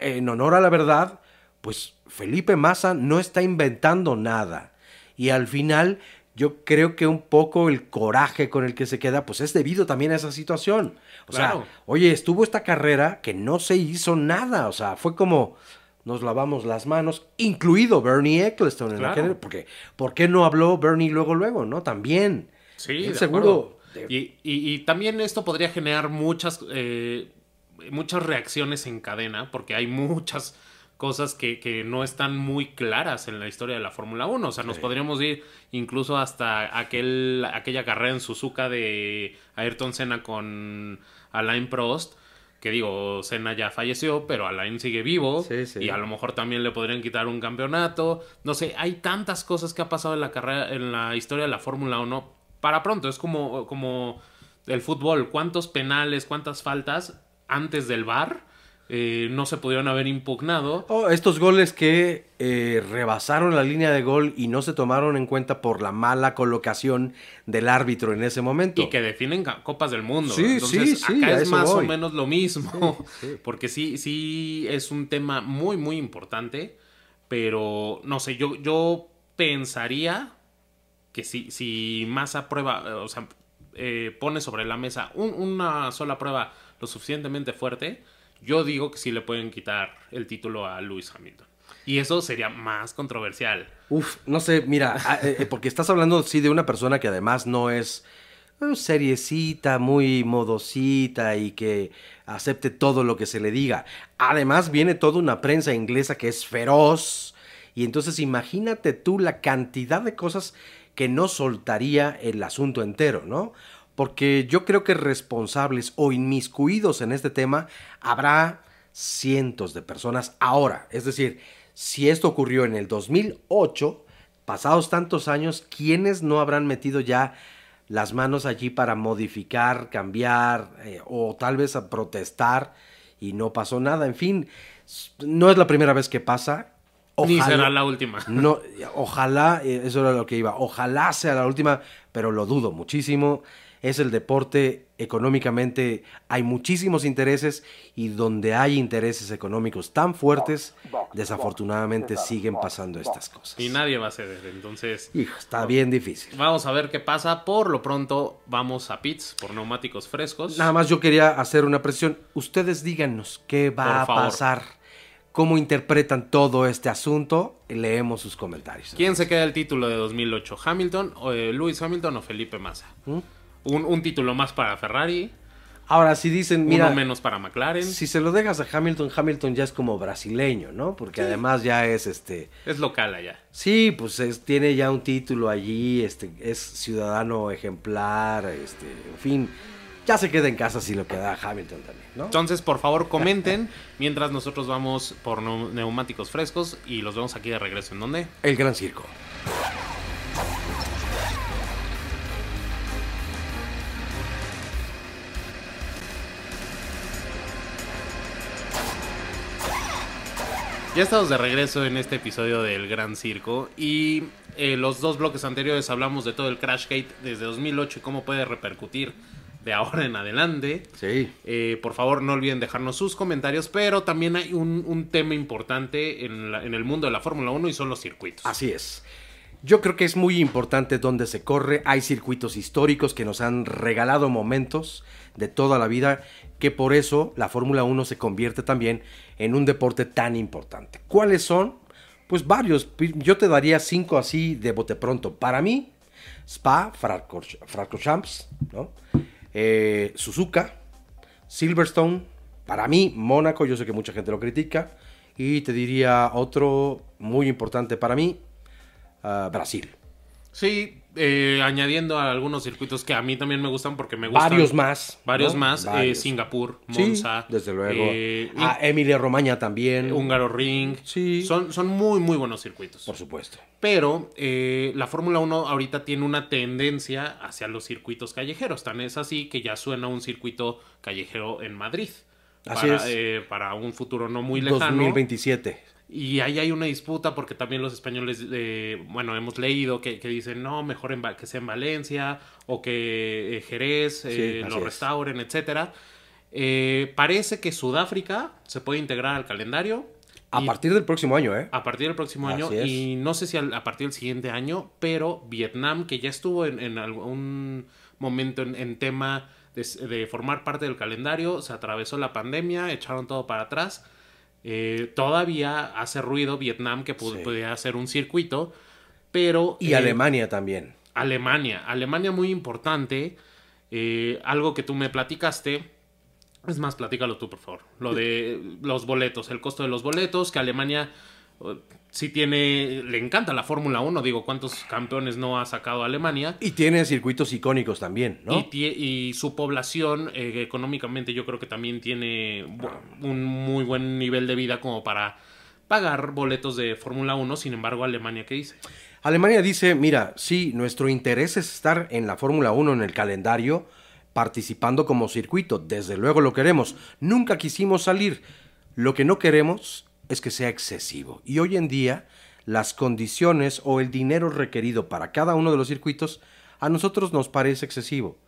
en 0.00 0.28
honor 0.28 0.54
a 0.54 0.60
la 0.60 0.70
verdad, 0.70 1.20
pues 1.60 1.94
Felipe 2.06 2.56
Massa 2.56 2.94
no 2.94 3.20
está 3.20 3.42
inventando 3.42 4.16
nada. 4.16 4.72
Y 5.16 5.30
al 5.30 5.46
final, 5.46 6.00
yo 6.36 6.64
creo 6.64 6.96
que 6.96 7.06
un 7.06 7.22
poco 7.22 7.68
el 7.68 7.88
coraje 7.88 8.50
con 8.50 8.64
el 8.64 8.74
que 8.74 8.86
se 8.86 8.98
queda, 8.98 9.24
pues 9.24 9.40
es 9.40 9.52
debido 9.52 9.86
también 9.86 10.12
a 10.12 10.16
esa 10.16 10.32
situación. 10.32 10.98
O 11.28 11.32
sea, 11.32 11.64
oye, 11.86 12.10
estuvo 12.10 12.42
esta 12.42 12.64
carrera 12.64 13.20
que 13.20 13.34
no 13.34 13.58
se 13.58 13.76
hizo 13.76 14.16
nada. 14.16 14.68
O 14.68 14.72
sea, 14.72 14.96
fue 14.96 15.14
como 15.14 15.56
nos 16.04 16.22
lavamos 16.22 16.64
las 16.64 16.86
manos, 16.86 17.26
incluido 17.36 18.02
Bernie 18.02 18.46
Eccleston. 18.46 19.02
En 19.02 19.34
porque, 19.36 19.66
¿Por 19.96 20.14
qué 20.14 20.28
no 20.28 20.44
habló 20.44 20.78
Bernie 20.78 21.10
luego, 21.10 21.34
luego? 21.34 21.64
¿No? 21.64 21.82
También. 21.82 22.50
Sí, 22.76 23.14
seguro. 23.14 23.78
Y, 24.08 24.78
también 24.80 25.20
esto 25.20 25.44
podría 25.44 25.70
generar 25.70 26.08
muchas, 26.08 26.60
eh, 26.70 27.28
muchas 27.90 28.22
reacciones 28.22 28.86
en 28.86 29.00
cadena, 29.00 29.50
porque 29.50 29.74
hay 29.74 29.86
muchas 29.86 30.58
cosas 30.96 31.34
que, 31.34 31.82
no 31.86 32.04
están 32.04 32.36
muy 32.36 32.66
claras 32.68 33.28
en 33.28 33.40
la 33.40 33.48
historia 33.48 33.76
de 33.76 33.82
la 33.82 33.90
Fórmula 33.90 34.26
1. 34.26 34.48
O 34.48 34.52
sea, 34.52 34.64
nos 34.64 34.78
podríamos 34.78 35.20
ir 35.22 35.42
incluso 35.72 36.18
hasta 36.18 36.78
aquel, 36.78 37.46
aquella 37.52 37.84
carrera 37.84 38.10
en 38.10 38.20
Suzuka 38.20 38.68
de 38.68 39.36
Ayrton 39.56 39.94
Senna 39.94 40.22
con 40.22 41.00
Alain 41.32 41.68
Prost 41.68 42.14
que 42.64 42.70
digo, 42.70 43.22
Senna 43.22 43.52
ya 43.52 43.70
falleció, 43.70 44.26
pero 44.26 44.46
Alain 44.46 44.80
sigue 44.80 45.02
vivo 45.02 45.44
y 45.78 45.90
a 45.90 45.98
lo 45.98 46.06
mejor 46.06 46.32
también 46.32 46.62
le 46.62 46.70
podrían 46.70 47.02
quitar 47.02 47.26
un 47.26 47.38
campeonato. 47.38 48.24
No 48.42 48.54
sé, 48.54 48.74
hay 48.78 48.94
tantas 48.94 49.44
cosas 49.44 49.74
que 49.74 49.82
ha 49.82 49.90
pasado 49.90 50.14
en 50.14 50.22
la 50.22 50.30
carrera, 50.30 50.72
en 50.72 50.90
la 50.90 51.14
historia 51.14 51.44
de 51.44 51.50
la 51.50 51.58
Fórmula 51.58 51.98
1 51.98 52.32
para 52.60 52.82
pronto. 52.82 53.10
Es 53.10 53.18
como, 53.18 53.66
como 53.66 54.22
el 54.66 54.80
fútbol, 54.80 55.28
cuántos 55.28 55.68
penales, 55.68 56.24
cuántas 56.24 56.62
faltas 56.62 57.22
antes 57.48 57.86
del 57.86 58.04
bar 58.04 58.46
eh, 58.90 59.28
no 59.30 59.46
se 59.46 59.56
pudieron 59.56 59.88
haber 59.88 60.06
impugnado. 60.06 60.84
Oh, 60.88 61.08
estos 61.08 61.38
goles 61.38 61.72
que 61.72 62.26
eh, 62.38 62.82
rebasaron 62.90 63.54
la 63.56 63.62
línea 63.62 63.90
de 63.90 64.02
gol 64.02 64.34
y 64.36 64.48
no 64.48 64.60
se 64.60 64.74
tomaron 64.74 65.16
en 65.16 65.26
cuenta 65.26 65.62
por 65.62 65.80
la 65.80 65.90
mala 65.90 66.34
colocación 66.34 67.14
del 67.46 67.70
árbitro 67.70 68.12
en 68.12 68.22
ese 68.22 68.42
momento. 68.42 68.82
Y 68.82 68.90
que 68.90 69.00
definen 69.00 69.44
copas 69.62 69.90
del 69.90 70.02
mundo. 70.02 70.34
Sí, 70.34 70.44
Entonces, 70.44 71.00
sí, 71.00 71.24
acá 71.24 71.40
es 71.40 71.48
más 71.48 71.70
o 71.70 71.80
menos 71.80 72.12
lo 72.12 72.26
mismo. 72.26 73.06
porque 73.42 73.68
sí, 73.68 73.96
sí 73.96 74.66
es 74.68 74.90
un 74.90 75.08
tema 75.08 75.40
muy, 75.40 75.78
muy 75.78 75.96
importante. 75.96 76.76
Pero 77.28 78.02
no 78.04 78.20
sé, 78.20 78.36
yo, 78.36 78.54
yo 78.56 79.08
pensaría 79.34 80.34
que 81.12 81.24
si, 81.24 81.50
si 81.50 82.04
Massa 82.06 82.50
prueba, 82.50 82.96
o 82.96 83.08
sea, 83.08 83.26
eh, 83.74 84.14
pone 84.20 84.40
sobre 84.42 84.64
la 84.64 84.76
mesa 84.76 85.10
una 85.14 85.90
sola 85.90 86.18
prueba 86.18 86.52
lo 86.80 86.86
suficientemente 86.86 87.52
fuerte 87.52 88.04
yo 88.44 88.64
digo 88.64 88.90
que 88.90 88.98
sí 88.98 89.10
le 89.12 89.20
pueden 89.20 89.50
quitar 89.50 89.96
el 90.10 90.26
título 90.26 90.66
a 90.66 90.80
Lewis 90.80 91.12
Hamilton. 91.14 91.46
Y 91.86 91.98
eso 91.98 92.22
sería 92.22 92.48
más 92.48 92.94
controversial. 92.94 93.68
Uf, 93.90 94.16
no 94.26 94.40
sé, 94.40 94.62
mira, 94.66 94.96
eh, 95.22 95.36
eh, 95.40 95.46
porque 95.46 95.68
estás 95.68 95.90
hablando 95.90 96.22
sí 96.22 96.40
de 96.40 96.50
una 96.50 96.66
persona 96.66 96.98
que 96.98 97.08
además 97.08 97.46
no 97.46 97.70
es 97.70 98.04
uh, 98.60 98.74
seriecita, 98.74 99.78
muy 99.78 100.24
modosita 100.24 101.36
y 101.36 101.50
que 101.50 101.90
acepte 102.26 102.70
todo 102.70 103.04
lo 103.04 103.16
que 103.16 103.26
se 103.26 103.40
le 103.40 103.50
diga. 103.50 103.84
Además 104.18 104.70
viene 104.70 104.94
toda 104.94 105.18
una 105.18 105.40
prensa 105.40 105.74
inglesa 105.74 106.16
que 106.16 106.28
es 106.28 106.46
feroz. 106.46 107.34
Y 107.74 107.84
entonces 107.84 108.18
imagínate 108.18 108.92
tú 108.92 109.18
la 109.18 109.40
cantidad 109.40 110.00
de 110.00 110.14
cosas 110.14 110.54
que 110.94 111.08
no 111.08 111.28
soltaría 111.28 112.10
el 112.22 112.42
asunto 112.42 112.82
entero, 112.82 113.24
¿no? 113.26 113.52
Porque 113.94 114.46
yo 114.48 114.64
creo 114.64 114.84
que 114.84 114.94
responsables 114.94 115.92
o 115.96 116.12
inmiscuidos 116.12 117.00
en 117.00 117.12
este 117.12 117.30
tema 117.30 117.68
habrá 118.00 118.62
cientos 118.92 119.74
de 119.74 119.82
personas 119.82 120.36
ahora. 120.40 120.86
Es 120.90 121.04
decir, 121.04 121.40
si 121.74 122.08
esto 122.08 122.28
ocurrió 122.28 122.64
en 122.64 122.74
el 122.74 122.88
2008, 122.88 124.04
pasados 124.44 124.90
tantos 124.90 125.28
años, 125.28 125.66
¿quiénes 125.74 126.22
no 126.22 126.40
habrán 126.40 126.66
metido 126.66 127.00
ya 127.00 127.34
las 127.88 128.14
manos 128.14 128.46
allí 128.46 128.70
para 128.70 128.94
modificar, 128.94 129.90
cambiar 129.90 130.70
eh, 130.84 131.00
o 131.04 131.36
tal 131.38 131.56
vez 131.56 131.76
a 131.76 131.90
protestar 131.90 132.74
y 133.20 133.32
no 133.32 133.52
pasó 133.52 133.80
nada? 133.80 134.06
En 134.06 134.14
fin, 134.14 134.48
no 135.24 135.50
es 135.50 135.58
la 135.58 135.66
primera 135.66 135.92
vez 135.92 136.08
que 136.08 136.20
pasa. 136.20 136.72
Ni 137.26 137.40
será 137.42 137.70
la 137.70 137.84
última. 137.84 138.18
No, 138.28 138.58
ojalá, 138.94 139.60
eh, 139.64 139.82
eso 139.84 140.00
era 140.00 140.12
lo 140.12 140.26
que 140.26 140.36
iba, 140.36 140.56
ojalá 140.56 141.12
sea 141.12 141.34
la 141.34 141.46
última, 141.46 141.80
pero 142.10 142.32
lo 142.32 142.46
dudo 142.46 142.72
muchísimo 142.72 143.42
es 143.84 143.98
el 143.98 144.10
deporte 144.10 144.86
económicamente, 144.96 146.04
hay 146.28 146.42
muchísimos 146.42 147.04
intereses 147.04 147.64
y 147.94 148.08
donde 148.08 148.54
hay 148.54 148.78
intereses 148.78 149.30
económicos 149.30 149.92
tan 149.92 150.14
fuertes, 150.14 150.74
desafortunadamente 151.12 152.16
siguen 152.16 152.54
pasando 152.54 152.98
estas 152.98 153.28
cosas. 153.28 153.60
Y 153.60 153.68
nadie 153.68 153.98
va 153.98 154.06
a 154.06 154.10
ceder, 154.10 154.46
entonces... 154.46 155.10
Hijo, 155.12 155.36
está 155.38 155.66
bien 155.66 155.90
difícil. 155.90 156.34
Vamos 156.38 156.64
a 156.64 156.72
ver 156.72 156.90
qué 156.90 156.98
pasa. 156.98 157.44
Por 157.44 157.68
lo 157.68 157.82
pronto 157.82 158.40
vamos 158.46 158.90
a 158.90 159.02
pits 159.02 159.36
por 159.38 159.52
neumáticos 159.52 160.08
frescos. 160.08 160.56
Nada 160.56 160.72
más 160.72 160.88
yo 160.88 160.98
quería 160.98 161.38
hacer 161.38 161.66
una 161.66 161.82
presión. 161.82 162.16
Ustedes 162.32 162.84
díganos 162.84 163.44
qué 163.46 163.68
va 163.68 164.00
a 164.00 164.06
pasar 164.06 164.62
cómo 165.30 165.58
interpretan 165.58 166.30
todo 166.30 166.66
este 166.66 166.88
asunto. 166.88 167.60
Leemos 167.68 168.22
sus 168.22 168.34
comentarios. 168.34 168.94
¿Quién 168.96 169.14
se 169.14 169.28
queda 169.28 169.44
el 169.44 169.52
título 169.52 169.88
de 169.88 169.96
2008? 169.96 170.56
¿Hamilton, 170.64 171.12
o, 171.16 171.32
eh, 171.32 171.52
Lewis 171.52 171.82
Hamilton 171.82 172.16
o 172.16 172.22
Felipe 172.22 172.58
Massa? 172.58 172.86
¿Mm? 173.04 173.18
Un, 173.64 174.02
título 174.02 174.34
más 174.34 174.52
para 174.52 174.76
Ferrari, 174.76 175.30
Ahora, 175.86 176.14
si 176.14 176.30
dicen, 176.30 176.64
mira, 176.64 176.86
Uno 176.86 176.94
menos 176.94 177.20
para 177.20 177.38
McLaren. 177.38 177.84
si 177.84 178.06
se 178.06 178.18
lo 178.18 178.32
dejas 178.32 178.58
a 178.58 178.66
Hamilton, 178.72 179.10
Hamilton 179.14 179.54
ya 179.54 179.64
es 179.64 179.72
como 179.72 179.98
brasileño, 179.98 180.72
¿no? 180.72 180.96
Porque 180.96 181.20
además 181.20 181.62
ya 181.62 181.84
es 181.84 182.06
este. 182.06 182.48
Es 182.64 182.78
local 182.78 183.14
allá. 183.14 183.38
Sí, 183.50 183.90
pues 183.96 184.18
es- 184.18 184.40
tiene 184.46 184.74
ya 184.76 184.90
un 184.90 185.02
título 185.02 185.50
allí, 185.50 186.02
este, 186.02 186.30
es 186.40 186.58
ciudadano 186.58 187.50
ejemplar, 187.50 188.46
este, 188.46 188.86
en 188.86 189.18
fin, 189.18 189.50
ya 190.06 190.16
se 190.16 190.30
queda 190.30 190.48
en 190.48 190.56
casa 190.56 190.80
si 190.80 190.94
lo 190.94 191.06
queda 191.06 191.38
Hamilton 191.42 191.80
también, 191.82 192.08
¿no? 192.16 192.24
Entonces, 192.24 192.62
por 192.62 192.78
favor, 192.78 193.08
comenten 193.10 193.68
mientras 193.98 194.32
nosotros 194.32 194.66
vamos 194.66 195.14
por 195.22 195.42
neu- 195.42 195.70
neumáticos 195.70 196.30
frescos 196.30 196.78
y 196.86 197.02
los 197.02 197.14
vemos 197.14 197.36
aquí 197.36 197.50
de 197.50 197.58
regreso. 197.58 197.92
¿En 197.92 198.00
dónde? 198.00 198.26
El 198.42 198.56
Gran 198.56 198.74
Circo. 198.74 199.04
Ya 210.94 211.02
estamos 211.02 211.28
de 211.28 211.36
regreso 211.38 211.84
en 211.84 211.96
este 211.96 212.16
episodio 212.16 212.62
del 212.62 212.86
Gran 212.88 213.16
Circo 213.16 213.68
y 213.76 214.24
eh, 214.56 214.76
los 214.76 215.00
dos 215.00 215.18
bloques 215.18 215.44
anteriores 215.44 215.90
hablamos 215.90 216.24
de 216.24 216.32
todo 216.32 216.48
el 216.48 216.58
Crashgate 216.58 217.08
desde 217.24 217.44
2008 217.46 217.98
y 217.98 218.02
cómo 218.02 218.24
puede 218.24 218.44
repercutir 218.44 219.12
de 219.64 219.72
ahora 219.72 220.04
en 220.04 220.14
adelante. 220.14 220.84
Sí. 220.94 221.32
Eh, 221.44 221.80
por 221.82 221.94
favor, 221.94 222.22
no 222.22 222.34
olviden 222.34 222.60
dejarnos 222.60 222.94
sus 222.94 223.16
comentarios, 223.16 223.68
pero 223.68 224.04
también 224.04 224.36
hay 224.36 224.52
un, 224.52 224.84
un 224.86 225.08
tema 225.08 225.34
importante 225.34 226.26
en, 226.26 226.52
la- 226.52 226.64
en 226.64 226.74
el 226.74 226.84
mundo 226.84 227.08
de 227.08 227.12
la 227.12 227.20
Fórmula 227.20 227.50
1 227.50 227.68
y 227.68 227.72
son 227.72 227.88
los 227.88 228.00
circuitos. 228.00 228.46
Así 228.46 228.70
es. 228.70 229.04
Yo 229.62 229.80
creo 229.80 229.96
que 229.96 230.04
es 230.04 230.14
muy 230.14 230.38
importante 230.38 230.98
dónde 230.98 231.26
se 231.26 231.42
corre. 231.42 231.82
Hay 231.86 232.02
circuitos 232.02 232.56
históricos 232.56 233.14
que 233.14 233.24
nos 233.24 233.40
han 233.40 233.64
regalado 233.64 234.28
momentos 234.28 235.02
de 235.36 235.48
toda 235.48 235.78
la 235.78 235.88
vida, 235.88 236.22
que 236.64 236.70
por 236.70 236.94
eso 236.94 237.34
la 237.36 237.50
Fórmula 237.50 237.84
1 237.84 238.06
se 238.06 238.16
convierte 238.16 238.62
también 238.62 239.02
en 239.36 239.54
un 239.54 239.66
deporte 239.66 240.06
tan 240.06 240.34
importante. 240.34 240.98
¿Cuáles 241.08 241.42
son? 241.42 241.74
Pues 242.26 242.46
varios. 242.46 242.88
Yo 243.16 243.36
te 243.36 243.48
daría 243.48 243.78
cinco 243.78 244.16
así 244.16 244.54
de 244.54 244.72
bote 244.72 244.96
pronto. 244.96 245.34
Para 245.34 245.60
mí, 245.60 245.92
Spa, 246.48 246.90
Francorch- 246.98 247.58
Francorchamps, 247.66 248.48
¿no? 248.72 248.88
Eh, 249.52 250.12
Suzuka, 250.14 250.72
Silverstone, 251.48 252.22
para 252.64 252.88
mí, 252.88 253.12
Mónaco, 253.14 253.66
yo 253.66 253.76
sé 253.76 253.84
que 253.84 253.92
mucha 253.92 254.14
gente 254.14 254.30
lo 254.30 254.40
critica. 254.40 254.92
Y 255.36 255.60
te 255.60 255.74
diría 255.74 256.30
otro 256.32 257.02
muy 257.18 257.46
importante 257.46 257.98
para 257.98 258.16
mí, 258.16 258.40
ah, 259.22 259.50
Brasil. 259.52 259.90
Sí, 260.50 261.02
eh, 261.16 261.60
añadiendo 261.62 262.18
a 262.18 262.30
algunos 262.30 262.62
circuitos 262.64 263.04
que 263.04 263.14
a 263.14 263.22
mí 263.22 263.36
también 263.36 263.60
me 263.62 263.68
gustan 263.68 263.96
porque 263.96 264.16
me 264.16 264.28
gustan. 264.28 264.50
Varios 264.50 264.72
más. 264.74 265.18
Varios 265.24 265.54
¿no? 265.54 265.60
más. 265.60 265.86
eh. 266.00 266.14
Singapur, 266.14 266.80
Sí, 266.90 267.00
Monza. 267.02 267.46
desde 267.48 267.72
luego. 267.72 268.02
eh, 268.08 268.52
ah, 268.56 268.78
Emilia 268.80 269.18
Romagna 269.18 269.58
también. 269.58 270.12
Húngaro 270.12 270.48
Ring. 270.48 270.96
Sí. 271.04 271.42
Son, 271.42 271.72
son 271.72 271.86
muy, 271.86 272.20
muy 272.20 272.36
buenos 272.36 272.62
circuitos. 272.62 273.04
Por 273.04 273.16
supuesto. 273.16 273.58
Pero 273.80 274.30
eh, 274.36 274.92
la 274.96 275.06
Fórmula 275.06 275.38
1 275.40 275.68
ahorita 275.68 276.04
tiene 276.04 276.24
una 276.24 276.48
tendencia 276.48 277.38
hacia 277.42 277.68
los 277.68 277.84
circuitos 277.84 278.32
callejeros. 278.32 278.82
Tan 278.84 279.00
es 279.00 279.16
así 279.18 279.48
que 279.48 279.60
ya 279.62 279.76
suena 279.76 280.06
un 280.08 280.20
circuito 280.20 280.80
callejero 281.00 281.62
en 281.62 281.74
Madrid. 281.74 282.08
Así 282.66 282.86
para, 282.86 282.96
es. 282.96 283.02
eh, 283.08 283.44
para 283.48 283.74
un 283.74 283.92
futuro 283.92 284.28
no 284.30 284.40
muy 284.42 284.60
lejano. 284.62 284.86
2027. 284.86 285.78
Y 286.16 286.38
ahí 286.38 286.60
hay 286.60 286.70
una 286.70 286.86
disputa 286.86 287.34
porque 287.34 287.56
también 287.56 287.82
los 287.82 287.92
españoles, 287.92 288.46
eh, 288.52 289.04
bueno, 289.08 289.36
hemos 289.36 289.58
leído 289.58 290.00
que, 290.00 290.20
que 290.20 290.28
dicen, 290.28 290.62
no, 290.62 290.84
mejor 290.84 291.10
en 291.12 291.22
que 291.36 291.46
sea 291.48 291.58
en 291.58 291.66
Valencia 291.66 292.38
o 292.66 292.80
que 292.80 293.56
eh, 293.56 293.62
Jerez 293.62 294.24
eh, 294.24 294.64
lo 294.68 294.76
es. 294.78 294.82
restauren, 294.84 295.40
etcétera. 295.40 295.92
Eh, 296.52 297.12
parece 297.16 297.58
que 297.58 297.72
Sudáfrica 297.72 298.52
se 298.68 298.80
puede 298.80 299.00
integrar 299.00 299.34
al 299.34 299.44
calendario. 299.44 300.06
A 300.52 300.62
y- 300.62 300.66
partir 300.66 300.94
del 300.94 301.04
próximo 301.04 301.34
año, 301.34 301.56
¿eh? 301.56 301.68
a 301.72 301.82
partir 301.82 302.06
del 302.06 302.14
próximo 302.14 302.48
año 302.48 302.70
es. 302.70 302.86
y 302.86 303.16
no 303.16 303.34
sé 303.34 303.48
si 303.48 303.56
al- 303.56 303.74
a 303.74 303.82
partir 303.82 304.06
del 304.06 304.12
siguiente 304.12 304.50
año, 304.50 304.92
pero 305.00 305.42
Vietnam, 305.48 306.06
que 306.06 306.20
ya 306.20 306.30
estuvo 306.30 306.64
en, 306.64 306.78
en 306.78 306.98
algún 306.98 307.86
momento 308.20 308.62
en, 308.62 308.76
en 308.76 309.00
tema 309.00 309.50
de, 309.74 309.82
de 310.06 310.28
formar 310.28 310.62
parte 310.62 310.84
del 310.84 310.94
calendario, 310.96 311.60
se 311.60 311.72
atravesó 311.72 312.18
la 312.18 312.32
pandemia, 312.32 312.92
echaron 312.92 313.26
todo 313.26 313.48
para 313.48 313.62
atrás. 313.62 314.04
Eh, 314.64 315.12
todavía 315.14 315.84
hace 316.00 316.22
ruido 316.22 316.56
Vietnam 316.58 317.04
que 317.04 317.14
Sí. 317.14 317.62
hacer 317.62 317.96
un 317.96 318.08
circuito, 318.08 318.72
pero... 319.30 319.76
Y 319.78 319.92
eh, 319.92 319.96
Alemania 319.96 320.48
también. 320.48 320.94
Alemania. 321.14 321.84
Alemania 321.86 322.32
muy 322.32 322.50
importante. 322.50 323.36
eh, 323.96 324.40
algo 324.44 324.74
que 324.74 324.82
tú 324.82 324.94
me 324.94 325.08
platicaste. 325.08 325.88
Es 326.66 326.80
más, 326.80 326.96
platícalo 326.96 327.36
tú, 327.36 327.48
por 327.48 327.60
favor. 327.60 327.82
Lo 328.00 328.12
de 328.12 328.60
los 328.82 329.06
boletos, 329.06 329.50
el 329.50 329.60
costo 329.60 329.84
de 329.84 329.88
los 329.88 330.02
boletos, 330.02 330.50
que 330.50 330.58
Alemania 330.58 331.12
sí 332.10 332.28
tiene, 332.28 333.02
le 333.02 333.18
encanta 333.18 333.52
la 333.52 333.64
Fórmula 333.64 334.00
1. 334.00 334.22
Digo, 334.22 334.44
¿cuántos 334.44 334.84
campeones 334.84 335.36
no 335.36 335.60
ha 335.60 335.66
sacado 335.66 336.04
Alemania? 336.04 336.56
Y 336.60 336.72
tiene 336.72 337.04
circuitos 337.04 337.52
icónicos 337.52 337.98
también, 338.00 338.40
¿no? 338.44 338.66
Y, 338.72 339.32
su 339.34 339.56
población 339.56 340.30
eh, 340.34 340.62
económicamente 340.62 341.34
yo 341.34 341.44
creo 341.44 341.58
que 341.58 341.66
también 341.66 342.00
tiene 342.00 342.64
un 343.20 343.44
muy 343.44 343.84
buen 343.84 344.18
nivel 344.18 344.46
de 344.46 344.54
vida 344.54 344.80
como 344.80 345.02
para 345.02 345.38
pagar 345.88 346.30
boletos 346.30 346.76
de 346.76 346.94
Fórmula 346.94 347.34
1. 347.34 347.56
Sin 347.56 347.74
embargo, 347.74 348.04
Alemania, 348.04 348.46
¿qué 348.46 348.54
dice? 348.54 348.76
Alemania 349.22 349.62
dice, 349.62 349.94
mira, 349.94 350.34
sí, 350.36 350.72
nuestro 350.74 351.08
interés 351.08 351.56
es 351.56 351.72
estar 351.72 352.08
en 352.10 352.26
la 352.26 352.36
Fórmula 352.36 352.72
1 352.72 352.92
en 352.92 353.02
el 353.02 353.12
calendario, 353.12 353.86
participando 354.32 355.06
como 355.06 355.28
circuito. 355.28 355.78
Desde 355.78 356.16
luego 356.16 356.40
lo 356.40 356.52
queremos. 356.52 356.94
Nunca 357.20 357.58
quisimos 357.58 358.02
salir. 358.02 358.42
Lo 358.94 359.14
que 359.14 359.24
no 359.24 359.40
queremos 359.40 360.06
es 360.28 360.40
que 360.40 360.50
sea 360.50 360.68
excesivo. 360.68 361.42
Y 361.44 361.58
hoy 361.58 361.76
en 361.76 361.88
día, 361.88 362.26
las 362.66 362.94
condiciones 362.94 363.80
o 363.84 364.00
el 364.00 364.10
dinero 364.10 364.48
requerido 364.48 365.08
para 365.08 365.32
cada 365.32 365.54
uno 365.54 365.70
de 365.70 365.76
los 365.76 365.88
circuitos 365.88 366.40
a 366.80 366.88
nosotros 366.88 367.32
nos 367.32 367.48
parece 367.48 367.86
excesivo. 367.86 368.38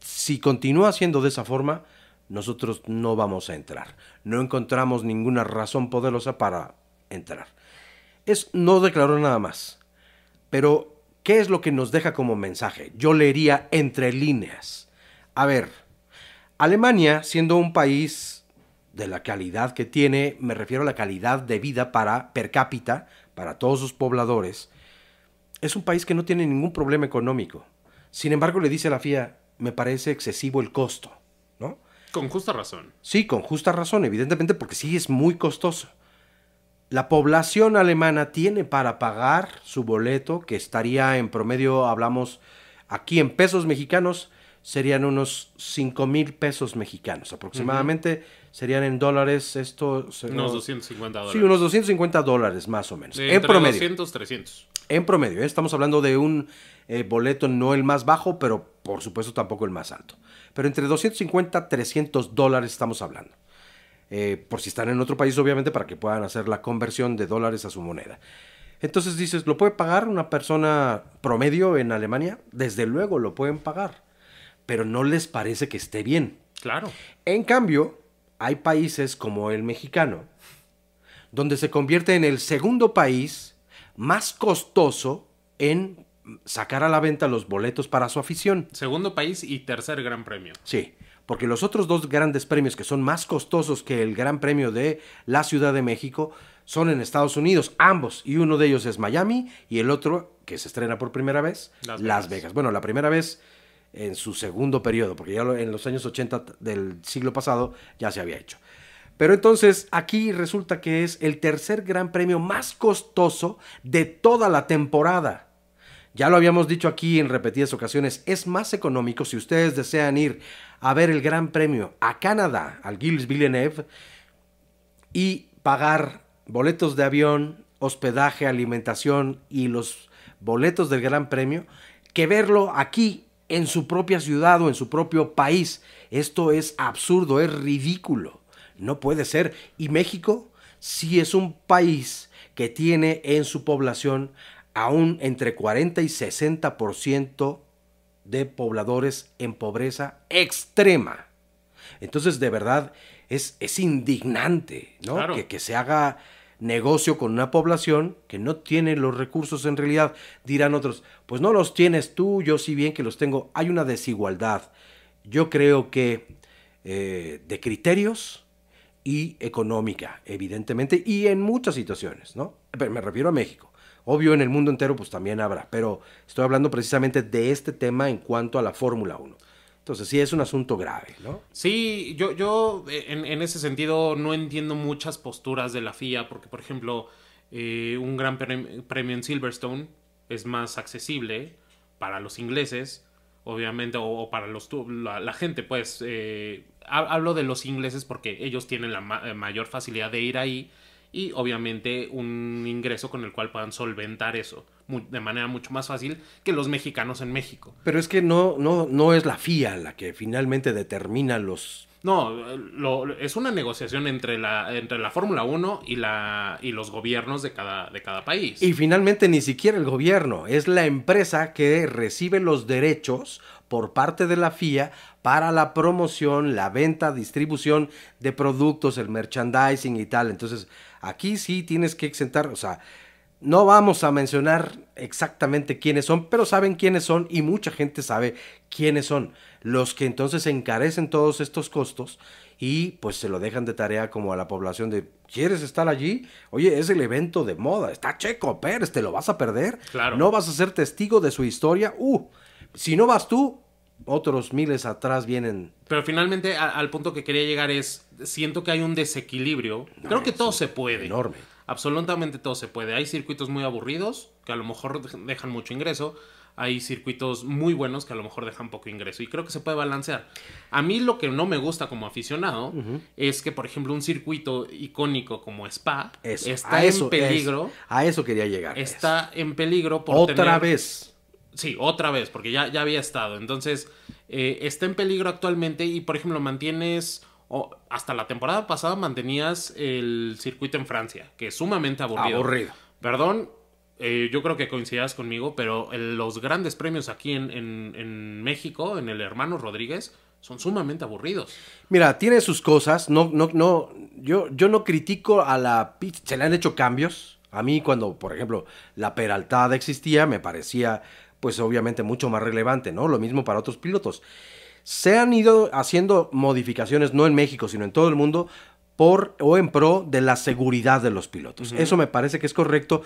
Si 0.00 0.38
continúa 0.38 0.92
siendo 0.92 1.22
de 1.22 1.28
esa 1.28 1.44
forma, 1.44 1.84
nosotros 2.28 2.82
no 2.86 3.16
vamos 3.16 3.50
a 3.50 3.54
entrar. 3.54 3.96
No 4.24 4.40
encontramos 4.40 5.04
ninguna 5.04 5.44
razón 5.44 5.90
poderosa 5.90 6.38
para 6.38 6.74
entrar. 7.10 7.48
Es 8.26 8.50
no 8.52 8.80
declaró 8.80 9.18
nada 9.18 9.38
más. 9.38 9.80
Pero, 10.50 11.02
¿qué 11.22 11.40
es 11.40 11.50
lo 11.50 11.60
que 11.60 11.72
nos 11.72 11.90
deja 11.90 12.12
como 12.14 12.36
mensaje? 12.36 12.92
Yo 12.96 13.14
leería 13.14 13.68
entre 13.70 14.12
líneas. 14.12 14.88
A 15.34 15.46
ver, 15.46 15.70
Alemania, 16.58 17.22
siendo 17.22 17.56
un 17.56 17.72
país 17.72 18.41
de 18.92 19.06
la 19.06 19.22
calidad 19.22 19.74
que 19.74 19.84
tiene, 19.84 20.36
me 20.40 20.54
refiero 20.54 20.82
a 20.82 20.86
la 20.86 20.94
calidad 20.94 21.40
de 21.40 21.58
vida 21.58 21.92
para 21.92 22.32
per 22.32 22.50
cápita, 22.50 23.06
para 23.34 23.58
todos 23.58 23.80
sus 23.80 23.92
pobladores, 23.92 24.70
es 25.60 25.76
un 25.76 25.82
país 25.82 26.04
que 26.04 26.14
no 26.14 26.24
tiene 26.24 26.46
ningún 26.46 26.72
problema 26.72 27.06
económico. 27.06 27.64
Sin 28.10 28.32
embargo, 28.32 28.60
le 28.60 28.68
dice 28.68 28.88
a 28.88 28.90
la 28.90 29.00
FIA, 29.00 29.38
me 29.58 29.72
parece 29.72 30.10
excesivo 30.10 30.60
el 30.60 30.72
costo, 30.72 31.12
¿no? 31.58 31.78
Con 32.10 32.28
justa 32.28 32.52
razón. 32.52 32.92
Sí, 33.00 33.26
con 33.26 33.40
justa 33.40 33.72
razón, 33.72 34.04
evidentemente, 34.04 34.54
porque 34.54 34.74
sí 34.74 34.96
es 34.96 35.08
muy 35.08 35.36
costoso. 35.36 35.88
La 36.90 37.08
población 37.08 37.76
alemana 37.76 38.32
tiene 38.32 38.64
para 38.64 38.98
pagar 38.98 39.48
su 39.62 39.84
boleto, 39.84 40.40
que 40.40 40.56
estaría 40.56 41.16
en 41.16 41.30
promedio, 41.30 41.86
hablamos 41.86 42.40
aquí 42.88 43.18
en 43.18 43.30
pesos 43.30 43.64
mexicanos, 43.64 44.30
serían 44.60 45.06
unos 45.06 45.52
5 45.56 46.06
mil 46.06 46.34
pesos 46.34 46.76
mexicanos 46.76 47.32
aproximadamente. 47.32 48.24
Serían 48.52 48.84
en 48.84 48.98
dólares, 48.98 49.56
esto... 49.56 50.06
Unos 50.28 50.52
250 50.52 51.18
dólares. 51.18 51.32
Sí, 51.32 51.44
unos 51.44 51.58
250 51.58 52.22
dólares 52.22 52.68
más 52.68 52.92
o 52.92 52.98
menos. 52.98 53.16
De 53.16 53.28
en 53.28 53.34
entre 53.36 53.48
promedio. 53.48 53.72
200, 53.72 54.12
300. 54.12 54.68
En 54.90 55.06
promedio, 55.06 55.42
¿eh? 55.42 55.46
estamos 55.46 55.72
hablando 55.72 56.02
de 56.02 56.18
un 56.18 56.48
eh, 56.86 57.02
boleto 57.02 57.48
no 57.48 57.72
el 57.72 57.82
más 57.82 58.04
bajo, 58.04 58.38
pero 58.38 58.74
por 58.82 59.00
supuesto 59.00 59.32
tampoco 59.32 59.64
el 59.64 59.70
más 59.70 59.90
alto. 59.90 60.16
Pero 60.52 60.68
entre 60.68 60.86
250 60.86 61.58
a 61.58 61.68
300 61.68 62.34
dólares 62.34 62.72
estamos 62.72 63.00
hablando. 63.00 63.32
Eh, 64.10 64.36
por 64.36 64.60
si 64.60 64.68
están 64.68 64.90
en 64.90 65.00
otro 65.00 65.16
país, 65.16 65.38
obviamente, 65.38 65.70
para 65.70 65.86
que 65.86 65.96
puedan 65.96 66.22
hacer 66.22 66.46
la 66.46 66.60
conversión 66.60 67.16
de 67.16 67.26
dólares 67.26 67.64
a 67.64 67.70
su 67.70 67.80
moneda. 67.80 68.20
Entonces 68.82 69.16
dices, 69.16 69.46
¿lo 69.46 69.56
puede 69.56 69.72
pagar 69.72 70.08
una 70.08 70.28
persona 70.28 71.04
promedio 71.22 71.78
en 71.78 71.92
Alemania? 71.92 72.38
Desde 72.50 72.84
luego 72.84 73.18
lo 73.18 73.34
pueden 73.34 73.58
pagar, 73.58 74.02
pero 74.66 74.84
no 74.84 75.04
les 75.04 75.26
parece 75.26 75.68
que 75.70 75.78
esté 75.78 76.02
bien. 76.02 76.36
Claro. 76.60 76.92
En 77.24 77.44
cambio, 77.44 78.01
hay 78.44 78.56
países 78.56 79.14
como 79.14 79.50
el 79.52 79.62
mexicano, 79.62 80.24
donde 81.30 81.56
se 81.56 81.70
convierte 81.70 82.16
en 82.16 82.24
el 82.24 82.40
segundo 82.40 82.92
país 82.92 83.56
más 83.96 84.32
costoso 84.32 85.28
en 85.58 86.04
sacar 86.44 86.82
a 86.82 86.88
la 86.88 86.98
venta 86.98 87.28
los 87.28 87.46
boletos 87.46 87.86
para 87.86 88.08
su 88.08 88.18
afición. 88.18 88.68
Segundo 88.72 89.14
país 89.14 89.44
y 89.44 89.60
tercer 89.60 90.02
gran 90.02 90.24
premio. 90.24 90.54
Sí, 90.64 90.94
porque 91.24 91.46
los 91.46 91.62
otros 91.62 91.86
dos 91.86 92.08
grandes 92.08 92.44
premios 92.44 92.74
que 92.74 92.84
son 92.84 93.00
más 93.00 93.26
costosos 93.26 93.82
que 93.82 94.02
el 94.02 94.14
Gran 94.14 94.40
Premio 94.40 94.72
de 94.72 95.00
la 95.24 95.44
Ciudad 95.44 95.72
de 95.72 95.82
México 95.82 96.32
son 96.64 96.90
en 96.90 97.00
Estados 97.00 97.36
Unidos, 97.36 97.72
ambos, 97.78 98.22
y 98.24 98.36
uno 98.36 98.58
de 98.58 98.66
ellos 98.66 98.86
es 98.86 98.98
Miami 98.98 99.50
y 99.68 99.78
el 99.78 99.90
otro, 99.90 100.36
que 100.44 100.58
se 100.58 100.68
estrena 100.68 100.98
por 100.98 101.12
primera 101.12 101.40
vez, 101.40 101.72
Las 101.82 102.00
Las, 102.00 102.28
Vegas. 102.28 102.28
Vegas. 102.28 102.52
Bueno, 102.54 102.70
la 102.72 102.80
primera 102.80 103.08
vez 103.08 103.40
en 103.92 104.14
su 104.14 104.34
segundo 104.34 104.82
periodo, 104.82 105.16
porque 105.16 105.34
ya 105.34 105.42
en 105.42 105.70
los 105.70 105.86
años 105.86 106.06
80 106.06 106.44
del 106.60 106.98
siglo 107.02 107.32
pasado 107.32 107.74
ya 107.98 108.10
se 108.10 108.20
había 108.20 108.38
hecho. 108.38 108.58
Pero 109.16 109.34
entonces 109.34 109.88
aquí 109.90 110.32
resulta 110.32 110.80
que 110.80 111.04
es 111.04 111.18
el 111.20 111.38
tercer 111.38 111.82
gran 111.82 112.10
premio 112.10 112.38
más 112.38 112.72
costoso 112.74 113.58
de 113.82 114.04
toda 114.04 114.48
la 114.48 114.66
temporada. 114.66 115.48
Ya 116.14 116.28
lo 116.28 116.36
habíamos 116.36 116.68
dicho 116.68 116.88
aquí 116.88 117.20
en 117.20 117.28
repetidas 117.28 117.72
ocasiones, 117.72 118.22
es 118.26 118.46
más 118.46 118.74
económico 118.74 119.24
si 119.24 119.36
ustedes 119.36 119.76
desean 119.76 120.18
ir 120.18 120.40
a 120.80 120.92
ver 120.92 121.08
el 121.10 121.22
Gran 121.22 121.48
Premio 121.48 121.94
a 122.00 122.18
Canadá, 122.18 122.80
al 122.82 122.98
Gilles 122.98 123.26
Villeneuve, 123.26 123.86
y 125.14 125.46
pagar 125.62 126.22
boletos 126.46 126.96
de 126.96 127.04
avión, 127.04 127.64
hospedaje, 127.78 128.46
alimentación 128.46 129.40
y 129.48 129.68
los 129.68 130.10
boletos 130.40 130.90
del 130.90 131.00
Gran 131.00 131.30
Premio, 131.30 131.66
que 132.12 132.26
verlo 132.26 132.72
aquí 132.74 133.26
en 133.52 133.66
su 133.66 133.86
propia 133.86 134.18
ciudad 134.18 134.62
o 134.62 134.68
en 134.68 134.74
su 134.74 134.88
propio 134.88 135.34
país. 135.34 135.82
Esto 136.10 136.52
es 136.52 136.74
absurdo, 136.78 137.40
es 137.40 137.52
ridículo. 137.52 138.40
No 138.78 138.98
puede 138.98 139.24
ser. 139.24 139.54
Y 139.76 139.90
México 139.90 140.50
sí 140.78 141.20
es 141.20 141.34
un 141.34 141.52
país 141.52 142.30
que 142.54 142.68
tiene 142.68 143.20
en 143.24 143.44
su 143.44 143.64
población 143.64 144.32
aún 144.74 145.18
entre 145.20 145.54
40 145.54 146.00
y 146.00 146.06
60% 146.06 147.58
de 148.24 148.46
pobladores 148.46 149.30
en 149.38 149.52
pobreza 149.52 150.18
extrema. 150.30 151.26
Entonces, 152.00 152.40
de 152.40 152.48
verdad, 152.48 152.92
es, 153.28 153.56
es 153.60 153.78
indignante 153.78 154.96
¿no? 155.04 155.34
Que, 155.34 155.46
que 155.46 155.60
se 155.60 155.76
haga 155.76 156.18
negocio 156.62 157.18
con 157.18 157.32
una 157.32 157.50
población 157.50 158.16
que 158.28 158.38
no 158.38 158.56
tiene 158.56 158.96
los 158.96 159.16
recursos 159.16 159.66
en 159.66 159.76
realidad. 159.76 160.14
Dirán 160.44 160.74
otros, 160.74 161.02
pues 161.26 161.40
no 161.40 161.52
los 161.52 161.74
tienes 161.74 162.14
tú, 162.14 162.42
yo 162.42 162.56
sí 162.56 162.74
bien 162.74 162.94
que 162.94 163.02
los 163.02 163.18
tengo. 163.18 163.50
Hay 163.52 163.68
una 163.68 163.84
desigualdad. 163.84 164.70
Yo 165.24 165.50
creo 165.50 165.90
que 165.90 166.36
eh, 166.84 167.42
de 167.46 167.60
criterios 167.60 168.44
y 169.04 169.36
económica, 169.40 170.22
evidentemente, 170.24 171.02
y 171.04 171.26
en 171.26 171.40
muchas 171.40 171.74
situaciones, 171.74 172.36
¿no? 172.36 172.54
me 172.78 173.00
refiero 173.00 173.28
a 173.28 173.32
México. 173.32 173.72
Obvio, 174.04 174.34
en 174.34 174.40
el 174.40 174.48
mundo 174.48 174.70
entero 174.70 174.96
pues 174.96 175.10
también 175.10 175.40
habrá, 175.40 175.68
pero 175.70 176.00
estoy 176.26 176.44
hablando 176.44 176.70
precisamente 176.70 177.22
de 177.22 177.50
este 177.52 177.72
tema 177.72 178.08
en 178.08 178.18
cuanto 178.18 178.58
a 178.58 178.62
la 178.62 178.72
Fórmula 178.72 179.16
1. 179.16 179.36
Entonces 179.82 180.06
sí 180.06 180.20
es 180.20 180.32
un 180.32 180.40
asunto 180.40 180.76
grave, 180.76 181.16
¿no? 181.24 181.42
Sí, 181.50 182.14
yo, 182.16 182.30
yo 182.30 182.84
eh, 182.88 183.06
en, 183.08 183.42
ese 183.42 183.58
sentido 183.58 184.14
no 184.14 184.32
entiendo 184.32 184.76
muchas 184.76 185.18
posturas 185.18 185.72
de 185.72 185.80
la 185.80 185.92
FIA, 185.92 186.28
porque 186.28 186.46
por 186.46 186.60
ejemplo, 186.60 187.08
eh, 187.50 187.98
un 188.00 188.16
gran 188.16 188.38
premio 188.38 189.14
en 189.16 189.24
Silverstone 189.24 189.88
es 190.28 190.46
más 190.46 190.78
accesible 190.78 191.56
para 191.98 192.20
los 192.20 192.38
ingleses, 192.38 193.04
obviamente, 193.42 193.98
o, 194.00 194.30
para 194.30 194.46
los 194.46 194.68
la, 194.88 195.32
gente, 195.32 195.64
pues, 195.64 196.00
eh, 196.06 196.64
hablo 196.86 197.34
de 197.34 197.42
los 197.42 197.66
ingleses 197.66 198.04
porque 198.04 198.44
ellos 198.44 198.68
tienen 198.68 198.92
la 198.92 199.00
mayor 199.00 199.66
facilidad 199.66 200.12
de 200.12 200.20
ir 200.20 200.38
ahí 200.38 200.70
y 201.10 201.32
obviamente 201.32 202.08
un 202.12 202.64
ingreso 202.68 203.10
con 203.10 203.24
el 203.24 203.32
cual 203.32 203.50
puedan 203.50 203.72
solventar 203.72 204.36
eso 204.36 204.64
de 205.00 205.20
manera 205.20 205.46
mucho 205.46 205.72
más 205.72 205.88
fácil 205.88 206.18
que 206.44 206.52
los 206.52 206.68
mexicanos 206.68 207.20
en 207.20 207.32
México. 207.32 207.74
Pero 207.84 207.98
es 207.98 208.08
que 208.08 208.22
no, 208.22 208.56
no, 208.58 208.86
no 208.90 209.14
es 209.14 209.24
la 209.24 209.36
FIA 209.36 209.76
la 209.76 209.96
que 209.96 210.12
finalmente 210.12 210.72
determina 210.72 211.38
los... 211.38 211.88
No, 212.02 212.32
es 213.20 213.36
una 213.36 213.52
negociación 213.52 214.08
entre 214.08 214.36
la, 214.36 214.76
entre 214.76 214.98
la 214.98 215.12
Fórmula 215.12 215.44
1 215.44 215.82
y, 215.86 215.94
la, 215.96 216.58
y 216.60 216.72
los 216.72 216.90
gobiernos 216.90 217.42
de 217.42 217.52
cada, 217.52 217.90
de 217.90 218.02
cada 218.02 218.24
país. 218.24 218.60
Y 218.60 218.72
finalmente 218.72 219.28
ni 219.28 219.40
siquiera 219.40 219.78
el 219.78 219.84
gobierno, 219.84 220.48
es 220.48 220.66
la 220.66 220.84
empresa 220.84 221.52
que 221.52 221.86
recibe 221.86 222.40
los 222.40 222.66
derechos 222.66 223.40
por 223.68 223.92
parte 223.92 224.26
de 224.26 224.36
la 224.36 224.50
FIA 224.50 224.90
para 225.22 225.52
la 225.52 225.74
promoción, 225.74 226.56
la 226.56 226.70
venta, 226.70 227.12
distribución 227.12 227.88
de 228.18 228.32
productos, 228.32 228.98
el 228.98 229.08
merchandising 229.08 229.96
y 229.96 230.06
tal. 230.06 230.30
Entonces, 230.30 230.66
Aquí 231.02 231.36
sí 231.36 231.64
tienes 231.64 231.96
que 231.96 232.06
exentar, 232.06 232.46
o 232.46 232.54
sea, 232.54 232.78
no 233.42 233.66
vamos 233.66 234.04
a 234.04 234.12
mencionar 234.12 234.72
exactamente 234.94 235.78
quiénes 235.78 236.06
son, 236.06 236.28
pero 236.28 236.46
saben 236.46 236.76
quiénes 236.76 237.04
son 237.04 237.26
y 237.28 237.42
mucha 237.42 237.70
gente 237.70 238.02
sabe 238.02 238.36
quiénes 238.70 239.06
son. 239.06 239.34
Los 239.62 239.94
que 239.94 240.06
entonces 240.06 240.46
encarecen 240.46 241.10
todos 241.10 241.40
estos 241.40 241.68
costos 241.68 242.18
y 242.58 242.92
pues 243.00 243.16
se 243.16 243.28
lo 243.28 243.40
dejan 243.40 243.64
de 243.64 243.74
tarea 243.74 244.10
como 244.10 244.32
a 244.32 244.36
la 244.36 244.46
población 244.46 244.90
de, 244.90 245.08
¿quieres 245.30 245.62
estar 245.62 245.88
allí? 245.88 246.28
Oye, 246.50 246.78
es 246.78 246.88
el 246.90 247.00
evento 247.00 247.44
de 247.44 247.56
moda, 247.56 247.90
está 247.90 248.16
Checo 248.16 248.60
Pérez, 248.60 248.92
¿te 248.92 249.02
lo 249.02 249.10
vas 249.10 249.28
a 249.28 249.36
perder? 249.36 249.78
Claro. 249.90 250.16
¿No 250.16 250.30
vas 250.30 250.48
a 250.48 250.52
ser 250.52 250.70
testigo 250.70 251.20
de 251.20 251.32
su 251.32 251.42
historia? 251.44 251.94
Uh, 251.98 252.28
si 252.74 252.96
no 252.96 253.06
vas 253.08 253.26
tú, 253.26 253.60
otros 254.04 254.52
miles 254.52 254.86
atrás 254.86 255.26
vienen. 255.26 255.72
Pero 255.88 256.04
finalmente 256.04 256.56
al 256.56 256.90
punto 256.90 257.12
que 257.12 257.24
quería 257.24 257.44
llegar 257.44 257.70
es, 257.70 258.06
siento 258.22 258.62
que 258.62 258.70
hay 258.70 258.80
un 258.80 258.94
desequilibrio. 258.94 259.86
Creo 260.06 260.22
que 260.22 260.32
todo 260.32 260.52
se 260.52 260.68
puede. 260.68 261.06
Enorme. 261.06 261.36
Absolutamente 261.72 262.38
todo 262.38 262.54
se 262.54 262.68
puede. 262.68 262.94
Hay 262.94 263.06
circuitos 263.06 263.48
muy 263.48 263.64
aburridos 263.64 264.28
que 264.44 264.52
a 264.52 264.56
lo 264.56 264.62
mejor 264.62 265.00
dejan 265.24 265.50
mucho 265.50 265.72
ingreso. 265.72 266.14
Hay 266.54 266.80
circuitos 266.80 267.44
muy 267.44 267.72
buenos 267.72 268.04
que 268.04 268.12
a 268.12 268.16
lo 268.16 268.22
mejor 268.22 268.44
dejan 268.44 268.68
poco 268.68 268.90
ingreso. 268.90 269.22
Y 269.22 269.26
creo 269.26 269.42
que 269.42 269.50
se 269.50 269.60
puede 269.60 269.78
balancear. 269.78 270.28
A 270.70 270.82
mí 270.82 271.00
lo 271.00 271.16
que 271.16 271.28
no 271.28 271.46
me 271.46 271.56
gusta 271.56 271.88
como 271.88 272.06
aficionado 272.06 272.74
es 273.16 273.40
que, 273.40 273.52
por 273.52 273.64
ejemplo, 273.64 273.94
un 273.94 274.02
circuito 274.02 274.66
icónico 274.70 275.40
como 275.40 275.66
Spa 275.66 276.12
está 276.22 276.84
en 276.84 277.08
peligro. 277.08 277.70
a 277.88 278.04
eso 278.04 278.22
quería 278.22 278.44
llegar. 278.44 278.78
Está 278.78 279.30
en 279.32 279.54
peligro 279.54 280.04
por 280.04 280.16
Otra 280.16 280.58
vez 280.58 281.12
Sí, 281.54 281.76
otra 281.78 282.10
vez, 282.10 282.30
porque 282.30 282.50
ya, 282.50 282.68
ya 282.68 282.80
había 282.80 283.00
estado. 283.00 283.36
Entonces, 283.36 283.88
eh, 284.28 284.60
está 284.62 284.86
en 284.86 284.94
peligro 284.94 285.28
actualmente 285.28 285.84
y, 285.84 286.00
por 286.00 286.16
ejemplo, 286.16 286.40
mantienes, 286.40 287.26
hasta 287.90 288.14
la 288.14 288.26
temporada 288.26 288.66
pasada 288.66 288.96
mantenías 288.96 289.74
el 289.76 290.36
circuito 290.38 290.78
en 290.78 290.86
Francia, 290.86 291.30
que 291.36 291.48
es 291.48 291.56
sumamente 291.56 292.02
aburrido. 292.02 292.38
Aburrido. 292.38 292.72
Perdón, 293.00 293.50
eh, 293.98 294.30
yo 294.32 294.42
creo 294.42 294.56
que 294.56 294.68
coincidas 294.68 295.14
conmigo, 295.14 295.54
pero 295.54 295.90
los 295.92 296.40
grandes 296.40 296.76
premios 296.76 297.08
aquí 297.08 297.32
en, 297.32 297.50
en, 297.50 298.42
México, 298.42 298.98
en 298.98 299.08
el 299.08 299.20
Hermano 299.20 299.58
Rodríguez, 299.58 300.14
son 300.40 300.58
sumamente 300.58 301.04
aburridos. 301.04 301.54
Mira, 301.88 302.18
tiene 302.18 302.40
sus 302.40 302.62
cosas, 302.62 303.10
no, 303.10 303.30
no, 303.32 303.50
no, 303.52 303.90
yo, 304.16 304.48
yo 304.50 304.68
no 304.68 304.82
critico 304.82 305.42
a 305.42 305.58
la 305.58 305.98
se 306.24 306.36
le 306.36 306.44
han 306.44 306.54
hecho 306.54 306.74
cambios. 306.74 307.38
A 307.50 307.62
mí 307.62 307.82
cuando, 307.82 308.18
por 308.18 308.34
ejemplo, 308.34 308.64
la 308.96 309.14
Peraltada 309.14 309.76
existía, 309.76 310.26
me 310.26 310.40
parecía 310.40 311.02
pues 311.38 311.58
obviamente 311.58 312.02
mucho 312.02 312.30
más 312.30 312.40
relevante, 312.40 312.92
¿no? 312.92 313.08
Lo 313.08 313.18
mismo 313.18 313.44
para 313.44 313.58
otros 313.58 313.76
pilotos. 313.76 314.22
Se 314.82 315.18
han 315.18 315.32
ido 315.32 315.70
haciendo 315.72 316.28
modificaciones, 316.32 317.14
no 317.14 317.26
en 317.26 317.34
México, 317.34 317.68
sino 317.68 317.84
en 317.84 317.92
todo 317.92 318.08
el 318.08 318.14
mundo, 318.14 318.48
por 318.96 319.36
o 319.40 319.56
en 319.56 319.70
pro 319.70 320.04
de 320.08 320.20
la 320.20 320.36
seguridad 320.36 321.00
de 321.00 321.10
los 321.10 321.28
pilotos. 321.28 321.72
Eso 321.72 321.96
me 321.96 322.06
parece 322.06 322.38
que 322.38 322.46
es 322.46 322.54
correcto, 322.54 323.02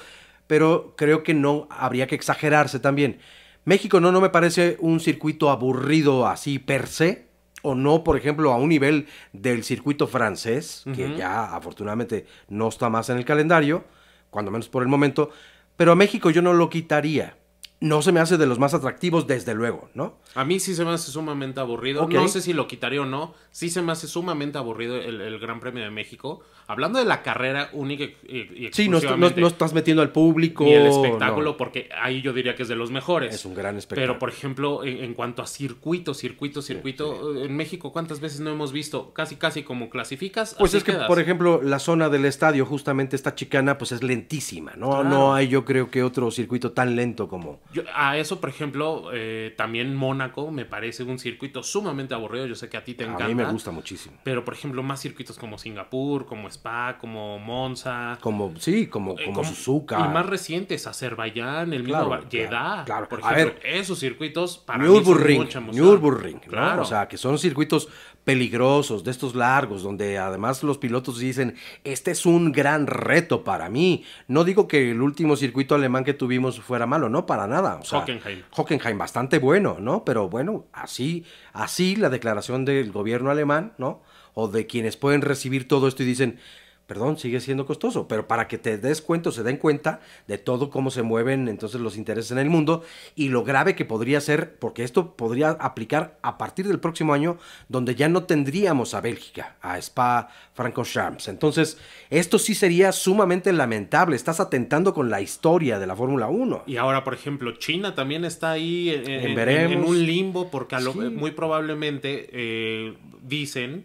pero 0.46 0.94
creo 0.96 1.22
que 1.22 1.34
no 1.34 1.68
habría 1.70 2.06
que 2.06 2.14
exagerarse 2.14 2.80
también. 2.80 3.18
México 3.64 4.00
no, 4.00 4.12
no 4.12 4.20
me 4.20 4.30
parece 4.30 4.76
un 4.80 5.00
circuito 5.00 5.50
aburrido 5.50 6.26
así 6.26 6.58
per 6.58 6.86
se, 6.86 7.26
o 7.62 7.74
no, 7.74 8.04
por 8.04 8.16
ejemplo, 8.16 8.52
a 8.52 8.56
un 8.56 8.68
nivel 8.68 9.06
del 9.32 9.64
circuito 9.64 10.06
francés, 10.06 10.84
que 10.94 11.16
ya 11.16 11.56
afortunadamente 11.56 12.26
no 12.48 12.68
está 12.68 12.88
más 12.88 13.10
en 13.10 13.16
el 13.16 13.24
calendario, 13.24 13.84
cuando 14.30 14.50
menos 14.50 14.68
por 14.68 14.82
el 14.82 14.88
momento, 14.88 15.30
pero 15.76 15.92
a 15.92 15.96
México 15.96 16.30
yo 16.30 16.42
no 16.42 16.52
lo 16.52 16.70
quitaría 16.70 17.36
no 17.80 18.00
se 18.00 18.10
me 18.10 18.20
hace 18.20 18.38
de 18.38 18.46
los 18.46 18.58
más 18.58 18.72
atractivos, 18.72 19.26
desde 19.26 19.54
luego, 19.54 19.90
¿no? 19.92 20.16
A 20.34 20.44
mí 20.44 20.60
sí 20.60 20.74
se 20.74 20.84
me 20.84 20.92
hace 20.92 21.10
sumamente 21.10 21.60
aburrido. 21.60 22.08
No 22.08 22.28
sé 22.28 22.40
si 22.40 22.54
lo 22.54 22.66
quitaría 22.66 23.02
o 23.02 23.06
no. 23.06 23.34
Sí 23.50 23.68
se 23.68 23.82
me 23.82 23.92
hace 23.92 24.06
sumamente 24.06 24.56
aburrido 24.56 24.96
el, 24.96 25.38
Gran 25.38 25.60
Premio 25.60 25.84
de 25.84 25.90
México. 25.90 26.40
Hablando 26.68 26.98
de 26.98 27.04
la 27.04 27.22
carrera 27.22 27.68
única 27.72 28.04
y, 28.04 28.70
Sí, 28.72 28.88
no, 28.88 28.98
estás 28.98 29.74
metiendo 29.74 30.02
al 30.02 30.10
público. 30.10 30.64
Ni 30.64 30.72
el 30.72 30.86
espectáculo, 30.86 31.56
porque 31.56 31.90
ahí 32.00 32.22
yo 32.22 32.32
diría 32.32 32.54
que 32.54 32.62
es 32.62 32.68
de 32.68 32.76
los 32.76 32.90
mejores. 32.90 33.34
Es 33.34 33.44
un 33.44 33.54
gran 33.54 33.76
espectáculo. 33.76 34.14
Pero, 34.14 34.18
por 34.18 34.30
ejemplo, 34.30 34.84
en, 34.84 35.12
cuanto 35.12 35.42
a 35.42 35.46
circuito, 35.46 36.14
circuito, 36.14 36.62
circuito, 36.62 37.36
en 37.36 37.54
México, 37.54 37.92
¿cuántas 37.92 38.20
veces 38.20 38.40
no 38.40 38.50
hemos 38.50 38.72
visto? 38.72 39.12
Casi, 39.12 39.36
casi 39.36 39.62
como 39.62 39.90
clasificas. 39.90 40.56
Pues 40.58 40.72
es 40.72 40.82
que, 40.82 40.92
por 40.92 41.20
ejemplo, 41.20 41.60
la 41.62 41.78
zona 41.78 42.08
del 42.08 42.24
estadio, 42.24 42.64
justamente 42.64 43.16
esta 43.16 43.34
chicana, 43.34 43.76
pues 43.76 43.92
es 43.92 44.02
lentísima, 44.02 44.72
¿no? 44.76 45.04
No 45.04 45.34
hay, 45.34 45.48
yo 45.48 45.64
creo 45.66 45.90
que 45.90 46.02
otro 46.02 46.30
circuito 46.30 46.72
tan 46.72 46.96
lento 46.96 47.28
como 47.28 47.60
a 47.94 48.16
eso, 48.16 48.40
por 48.40 48.48
ejemplo, 48.48 49.10
eh, 49.12 49.54
también 49.56 49.94
Mónaco 49.94 50.50
me 50.50 50.64
parece 50.64 51.02
un 51.02 51.18
circuito 51.18 51.62
sumamente 51.62 52.14
aburrido. 52.14 52.46
Yo 52.46 52.54
sé 52.54 52.68
que 52.68 52.76
a 52.76 52.84
ti 52.84 52.94
te 52.94 53.04
encanta. 53.04 53.24
A 53.24 53.28
mí 53.28 53.34
me 53.34 53.44
gusta 53.44 53.70
muchísimo. 53.70 54.16
Pero, 54.22 54.44
por 54.44 54.54
ejemplo, 54.54 54.82
más 54.82 55.00
circuitos 55.00 55.38
como 55.38 55.58
Singapur, 55.58 56.26
como 56.26 56.48
Spa, 56.48 56.96
como 56.98 57.38
Monza. 57.38 58.18
Como, 58.20 58.54
sí, 58.58 58.86
como, 58.86 59.18
eh, 59.18 59.24
como, 59.24 59.44
Suzuka. 59.44 59.98
Y 60.00 60.08
más 60.08 60.26
recientes, 60.26 60.86
Azerbaiyán, 60.86 61.72
el 61.72 61.82
mismo 61.82 62.06
claro, 62.06 62.26
Jeddah. 62.30 62.84
Claro, 62.84 63.08
Por 63.08 63.20
ejemplo, 63.20 63.60
esos 63.64 63.98
circuitos 63.98 64.58
para 64.58 64.84
Nürburgring, 64.84 65.40
mí 65.40 65.50
son 65.50 65.64
mucha 65.64 65.78
Nürburgring, 65.78 66.38
claro. 66.40 66.82
O 66.82 66.84
sea, 66.84 67.08
que 67.08 67.16
son 67.16 67.38
circuitos 67.38 67.88
peligrosos, 68.26 69.04
de 69.04 69.12
estos 69.12 69.36
largos, 69.36 69.84
donde 69.84 70.18
además 70.18 70.64
los 70.64 70.78
pilotos 70.78 71.20
dicen, 71.20 71.54
este 71.84 72.10
es 72.10 72.26
un 72.26 72.50
gran 72.50 72.88
reto 72.88 73.44
para 73.44 73.70
mí. 73.70 74.02
No 74.26 74.42
digo 74.42 74.66
que 74.66 74.90
el 74.90 75.00
último 75.00 75.36
circuito 75.36 75.76
alemán 75.76 76.02
que 76.02 76.12
tuvimos 76.12 76.58
fuera 76.58 76.86
malo, 76.86 77.08
no, 77.08 77.24
para 77.24 77.46
nada. 77.46 77.78
Hockenheim. 77.88 78.42
Hockenheim, 78.50 78.98
bastante 78.98 79.38
bueno, 79.38 79.76
¿no? 79.78 80.04
Pero 80.04 80.28
bueno, 80.28 80.66
así, 80.72 81.24
así 81.52 81.94
la 81.94 82.10
declaración 82.10 82.64
del 82.64 82.90
gobierno 82.90 83.30
alemán, 83.30 83.74
¿no? 83.78 84.02
O 84.34 84.48
de 84.48 84.66
quienes 84.66 84.96
pueden 84.96 85.22
recibir 85.22 85.68
todo 85.68 85.86
esto 85.86 86.02
y 86.02 86.06
dicen, 86.06 86.40
perdón, 86.86 87.18
sigue 87.18 87.40
siendo 87.40 87.66
costoso, 87.66 88.06
pero 88.06 88.28
para 88.28 88.46
que 88.46 88.58
te 88.58 88.78
des 88.78 89.02
cuenta, 89.02 89.32
se 89.32 89.42
den 89.42 89.56
cuenta 89.56 90.00
de 90.28 90.38
todo 90.38 90.70
cómo 90.70 90.90
se 90.90 91.02
mueven 91.02 91.48
entonces 91.48 91.80
los 91.80 91.96
intereses 91.96 92.30
en 92.30 92.38
el 92.38 92.48
mundo 92.48 92.84
y 93.16 93.28
lo 93.28 93.42
grave 93.42 93.74
que 93.74 93.84
podría 93.84 94.20
ser, 94.20 94.56
porque 94.56 94.84
esto 94.84 95.16
podría 95.16 95.50
aplicar 95.50 96.18
a 96.22 96.38
partir 96.38 96.68
del 96.68 96.78
próximo 96.78 97.12
año, 97.12 97.38
donde 97.68 97.96
ya 97.96 98.08
no 98.08 98.24
tendríamos 98.24 98.94
a 98.94 99.00
Bélgica, 99.00 99.56
a 99.60 99.78
Spa 99.78 100.28
Francorchamps. 100.54 101.28
Entonces, 101.28 101.78
esto 102.10 102.38
sí 102.38 102.54
sería 102.54 102.92
sumamente 102.92 103.52
lamentable. 103.52 104.14
Estás 104.14 104.38
atentando 104.38 104.94
con 104.94 105.10
la 105.10 105.20
historia 105.20 105.78
de 105.78 105.86
la 105.86 105.96
Fórmula 105.96 106.28
1. 106.28 106.64
Y 106.66 106.76
ahora, 106.76 107.02
por 107.02 107.14
ejemplo, 107.14 107.52
China 107.52 107.94
también 107.94 108.24
está 108.24 108.52
ahí 108.52 108.90
en, 108.90 109.84
un 109.84 110.06
limbo, 110.06 110.50
porque 110.50 110.76
muy 110.78 111.32
probablemente 111.32 112.28
eh, 112.32 112.94
dicen 113.22 113.84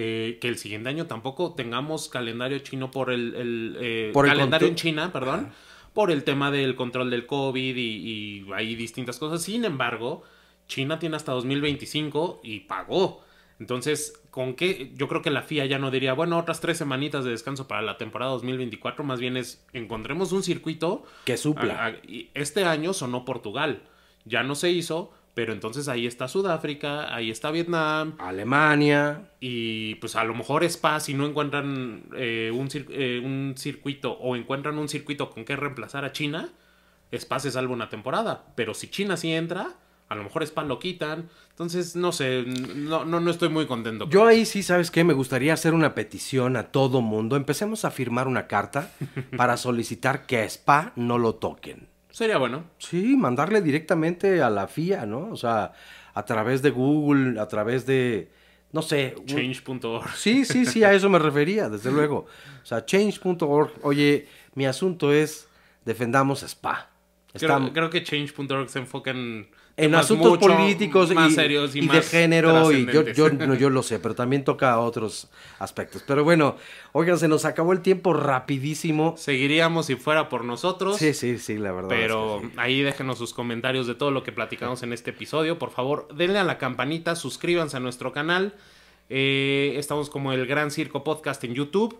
eh, 0.00 0.38
que 0.40 0.46
el 0.46 0.58
siguiente 0.58 0.88
año 0.88 1.06
tampoco 1.06 1.54
tengamos 1.54 2.08
calendario 2.08 2.60
chino 2.60 2.88
por 2.88 3.10
el, 3.10 3.76
eh, 3.80 4.12
calendario 4.14 4.68
en 4.68 4.76
China, 4.76 5.12
perdón, 5.12 5.50
por 5.92 6.12
el 6.12 6.22
tema 6.22 6.52
del 6.52 6.76
control 6.76 7.10
del 7.10 7.26
COVID 7.26 7.76
y, 7.76 8.46
hay 8.54 8.76
distintas 8.76 9.18
cosas. 9.18 9.42
Sin 9.42 9.64
embargo, 9.64 10.22
China 10.68 11.00
tiene 11.00 11.16
hasta 11.16 11.32
2025 11.32 12.42
y 12.44 12.60
pagó. 12.60 13.24
Entonces, 13.58 14.22
¿con 14.30 14.54
qué? 14.54 14.92
Yo 14.94 15.08
creo 15.08 15.20
que 15.20 15.30
la 15.30 15.42
FIA 15.42 15.66
ya 15.66 15.80
no 15.80 15.90
diría, 15.90 16.12
bueno, 16.12 16.38
otras 16.38 16.60
tres 16.60 16.78
semanitas 16.78 17.24
de 17.24 17.32
descanso 17.32 17.66
para 17.66 17.82
la 17.82 17.98
temporada 17.98 18.30
2024, 18.30 19.02
más 19.02 19.18
bien 19.18 19.36
es, 19.36 19.66
encontremos 19.72 20.30
un 20.30 20.44
circuito 20.44 21.02
que 21.24 21.36
supla. 21.36 21.96
este 22.34 22.64
año 22.64 22.92
sonó 22.92 23.24
Portugal, 23.24 23.82
ya 24.24 24.44
no 24.44 24.54
se 24.54 24.70
hizo, 24.70 25.12
pero 25.38 25.52
entonces 25.52 25.86
ahí 25.86 26.04
está 26.04 26.26
Sudáfrica, 26.26 27.14
ahí 27.14 27.30
está 27.30 27.52
Vietnam. 27.52 28.16
Alemania. 28.18 29.30
Y 29.38 29.94
pues 29.94 30.16
a 30.16 30.24
lo 30.24 30.34
mejor 30.34 30.64
Spa, 30.64 30.98
si 30.98 31.14
no 31.14 31.24
encuentran 31.28 32.02
eh, 32.16 32.50
un, 32.52 32.68
eh, 32.74 33.22
un, 33.24 33.54
circuito 33.56 34.14
o 34.14 34.34
encuentran 34.34 34.76
un 34.78 34.88
circuito 34.88 35.30
con 35.30 35.44
que 35.44 35.54
reemplazar 35.54 36.04
a 36.04 36.10
China, 36.10 36.48
Spa 37.12 37.38
se 37.38 37.52
salva 37.52 37.72
una 37.72 37.88
temporada. 37.88 38.46
Pero 38.56 38.74
si 38.74 38.88
China 38.88 39.16
sí 39.16 39.32
entra, 39.32 39.76
a 40.08 40.16
lo 40.16 40.24
mejor 40.24 40.42
Spa 40.42 40.64
lo 40.64 40.80
quitan. 40.80 41.28
Entonces, 41.50 41.94
no 41.94 42.10
sé, 42.10 42.42
no, 42.44 43.04
no, 43.04 43.20
no 43.20 43.30
estoy 43.30 43.48
muy 43.48 43.66
contento. 43.66 44.08
Yo 44.08 44.26
ahí 44.26 44.44
sí, 44.44 44.64
¿sabes 44.64 44.90
qué? 44.90 45.04
Me 45.04 45.14
gustaría 45.14 45.54
hacer 45.54 45.72
una 45.72 45.94
petición 45.94 46.56
a 46.56 46.72
todo 46.72 47.00
mundo. 47.00 47.36
Empecemos 47.36 47.84
a 47.84 47.92
firmar 47.92 48.26
una 48.26 48.48
carta 48.48 48.90
para 49.36 49.56
solicitar 49.56 50.26
que 50.26 50.38
a 50.38 50.44
Spa 50.46 50.92
no 50.96 51.16
lo 51.16 51.36
toquen. 51.36 51.86
Sería 52.18 52.36
bueno. 52.36 52.64
Sí, 52.78 53.16
mandarle 53.16 53.62
directamente 53.62 54.42
a 54.42 54.50
la 54.50 54.66
FIA, 54.66 55.06
¿no? 55.06 55.30
O 55.30 55.36
sea, 55.36 55.72
a 56.14 56.24
través 56.24 56.62
de 56.62 56.70
Google, 56.70 57.38
a 57.38 57.46
través 57.46 57.86
de, 57.86 58.28
no 58.72 58.82
sé. 58.82 59.14
Change.org. 59.24 60.16
Sí, 60.16 60.44
sí, 60.44 60.66
sí, 60.66 60.82
a 60.82 60.92
eso 60.92 61.08
me 61.08 61.20
refería, 61.20 61.68
desde 61.68 61.92
luego. 61.92 62.26
O 62.60 62.66
sea, 62.66 62.84
change.org, 62.84 63.70
oye, 63.82 64.26
mi 64.56 64.66
asunto 64.66 65.12
es 65.12 65.48
defendamos 65.84 66.42
Spa. 66.42 66.90
Creo, 67.34 67.72
creo 67.72 67.88
que 67.88 68.02
change.org 68.02 68.68
se 68.68 68.80
enfoca 68.80 69.12
en 69.12 69.46
en 69.78 69.94
asuntos 69.94 70.38
políticos 70.38 71.10
y, 71.10 71.30
serios 71.30 71.76
y, 71.76 71.86
de 71.86 72.02
género, 72.02 72.72
y 72.72 72.84
yo, 72.86 73.02
yo, 73.06 73.54
yo 73.54 73.70
lo 73.70 73.82
sé, 73.82 74.00
pero 74.00 74.14
también 74.14 74.42
toca 74.44 74.78
otros 74.78 75.28
aspectos. 75.60 76.02
Pero 76.06 76.24
bueno, 76.24 76.56
oigan, 76.92 77.18
se 77.18 77.28
nos 77.28 77.44
acabó 77.44 77.72
el 77.72 77.80
tiempo 77.80 78.12
rapidísimo. 78.12 79.14
Seguiríamos 79.16 79.86
si 79.86 79.94
fuera 79.94 80.28
por 80.28 80.44
nosotros. 80.44 80.96
Sí, 80.96 81.14
sí, 81.14 81.38
sí, 81.38 81.58
la 81.58 81.72
verdad. 81.72 81.88
Pero 81.90 82.42
ahí 82.56 82.82
déjenos 82.82 83.18
sus 83.18 83.32
comentarios 83.32 83.86
de 83.86 83.94
todo 83.94 84.10
lo 84.10 84.24
que 84.24 84.32
platicamos 84.32 84.82
en 84.82 84.92
este 84.92 85.10
episodio. 85.10 85.58
Por 85.58 85.70
favor, 85.70 86.08
denle 86.14 86.40
a 86.40 86.44
la 86.44 86.58
campanita, 86.58 87.14
suscríbanse 87.14 87.76
a 87.76 87.80
nuestro 87.80 88.12
canal. 88.12 88.54
Eh, 89.10 89.74
estamos 89.76 90.10
como 90.10 90.32
el 90.32 90.46
Gran 90.46 90.70
Circo 90.70 91.04
Podcast 91.04 91.42
en 91.44 91.54
YouTube. 91.54 91.98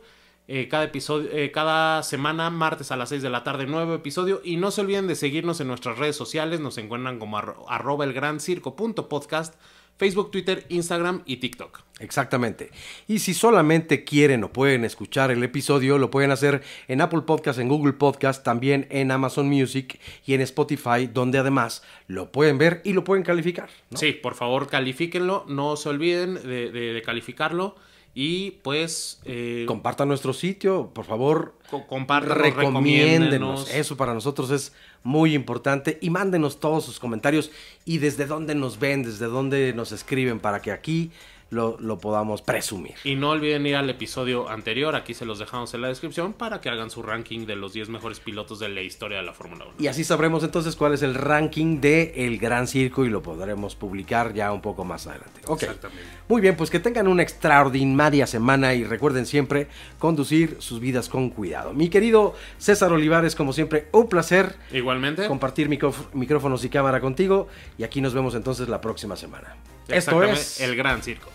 Eh, 0.50 0.66
cada 0.66 0.84
episodio, 0.84 1.28
eh, 1.30 1.50
cada 1.50 2.02
semana, 2.02 2.48
martes 2.48 2.90
a 2.90 2.96
las 2.96 3.11
6 3.11 3.20
de 3.20 3.28
la 3.28 3.44
tarde, 3.44 3.66
nuevo 3.66 3.92
episodio. 3.94 4.40
Y 4.42 4.56
no 4.56 4.70
se 4.70 4.80
olviden 4.80 5.06
de 5.06 5.14
seguirnos 5.14 5.61
en 5.61 5.68
nuestras 5.68 5.98
redes 5.98 6.16
sociales. 6.16 6.58
Nos 6.58 6.78
encuentran 6.78 7.18
como 7.18 7.37
arroba 7.37 8.06
el 8.06 8.14
gran 8.14 8.40
circo 8.40 8.74
podcast, 8.74 9.56
Facebook, 9.98 10.30
Twitter, 10.30 10.64
Instagram 10.70 11.20
y 11.26 11.37
TikTok. 11.37 11.80
Exactamente. 12.00 12.70
Y 13.06 13.18
si 13.18 13.34
solamente 13.34 14.04
quieren 14.04 14.42
o 14.42 14.50
pueden 14.50 14.87
escuchar 14.87 15.30
el 15.30 15.42
episodio, 15.42 15.98
lo 15.98 16.11
pueden 16.11 16.30
hacer 16.30 16.62
en 16.87 17.02
Apple 17.02 17.22
Podcast, 17.26 17.58
en 17.58 17.68
Google 17.68 17.92
Podcast, 17.92 18.42
también 18.42 18.87
en 18.88 19.11
Amazon 19.11 19.50
Music 19.50 20.00
y 20.24 20.32
en 20.32 20.40
Spotify, 20.40 21.11
donde 21.12 21.37
además 21.37 21.82
lo 22.06 22.32
pueden 22.32 22.56
ver 22.56 22.80
y 22.84 22.94
lo 22.94 23.04
pueden 23.04 23.22
calificar. 23.22 23.68
Sí, 23.94 24.12
por 24.12 24.34
favor, 24.34 24.68
califíquenlo. 24.68 25.44
No 25.46 25.76
se 25.76 25.90
olviden 25.90 26.37
de 26.37 27.02
calificarlo. 27.04 27.76
Y 28.20 28.59
pues... 28.62 29.20
Eh, 29.26 29.64
Compartan 29.68 30.09
nuestro 30.09 30.33
sitio, 30.33 30.90
por 30.92 31.04
favor. 31.04 31.54
Compartan, 31.88 32.37
recomiéndenos. 32.37 33.72
Eso 33.72 33.96
para 33.96 34.12
nosotros 34.12 34.50
es 34.50 34.72
muy 35.04 35.35
importante. 35.35 35.98
Y 36.00 36.11
mándenos 36.11 36.59
todos 36.59 36.85
sus 36.85 36.98
comentarios 36.98 37.52
y 37.85 37.98
desde 37.98 38.26
dónde 38.26 38.57
nos 38.57 38.81
ven, 38.81 39.04
desde 39.04 39.26
dónde 39.26 39.72
nos 39.72 39.92
escriben, 39.92 40.40
para 40.40 40.61
que 40.61 40.72
aquí 40.72 41.12
lo, 41.50 41.98
podamos 41.98 42.42
presumir. 42.42 42.94
Y 43.04 43.14
no 43.14 43.30
olviden 43.30 43.66
ir 43.66 43.76
al 43.76 43.88
episodio 43.88 44.48
anterior, 44.48 44.94
aquí 44.94 45.14
se 45.14 45.24
los 45.24 45.38
dejamos 45.38 45.72
en 45.74 45.82
la 45.82 45.88
descripción 45.88 46.32
para 46.32 46.61
que 46.61 46.68
hagan 46.68 46.90
su 46.90 47.02
ranking 47.02 47.46
de 47.46 47.56
los 47.56 47.72
10 47.72 47.88
mejores 47.88 48.20
pilotos 48.20 48.58
de 48.58 48.68
la 48.68 48.82
historia 48.82 49.18
de 49.18 49.24
la 49.24 49.32
Fórmula 49.32 49.64
1. 49.64 49.74
Y 49.78 49.87
así 49.87 50.04
sabremos 50.04 50.44
entonces 50.44 50.76
cuál 50.76 50.94
es 50.94 51.02
el 51.02 51.14
ranking 51.14 51.80
de 51.80 52.12
el 52.16 52.38
Gran 52.38 52.66
Circo 52.66 53.04
y 53.04 53.08
lo 53.08 53.22
podremos 53.22 53.76
publicar 53.76 54.34
ya 54.34 54.52
un 54.52 54.61
poco 54.61 54.84
más 54.84 55.06
adelante. 55.06 55.40
Exactamente. 55.50 56.04
Muy 56.28 56.42
bien, 56.42 56.56
pues 56.56 56.70
que 56.70 56.80
tengan 56.80 57.08
una 57.08 57.22
extraordinaria 57.22 58.26
semana 58.26 58.74
y 58.74 58.84
recuerden 58.84 59.24
siempre 59.24 59.68
conducir 59.98 60.56
sus 60.61 60.80
vidas 60.80 61.08
con 61.08 61.30
cuidado. 61.30 61.72
Mi 61.72 61.88
querido 61.88 62.34
César 62.58 62.92
Olivares, 62.92 63.34
como 63.34 63.52
siempre, 63.52 63.88
un 63.92 64.08
placer. 64.08 64.56
Igualmente. 64.72 65.26
Compartir 65.26 65.68
micrófonos 65.68 66.64
y 66.64 66.68
cámara 66.68 67.00
contigo 67.00 67.48
y 67.78 67.84
aquí 67.84 68.00
nos 68.00 68.12
vemos 68.12 68.34
entonces 68.34 68.68
la 68.68 68.80
próxima 68.80 69.16
semana. 69.16 69.56
Esto 69.88 70.22
es 70.22 70.61
el 70.61 70.76
Gran 70.76 71.02
Circo. 71.02 71.30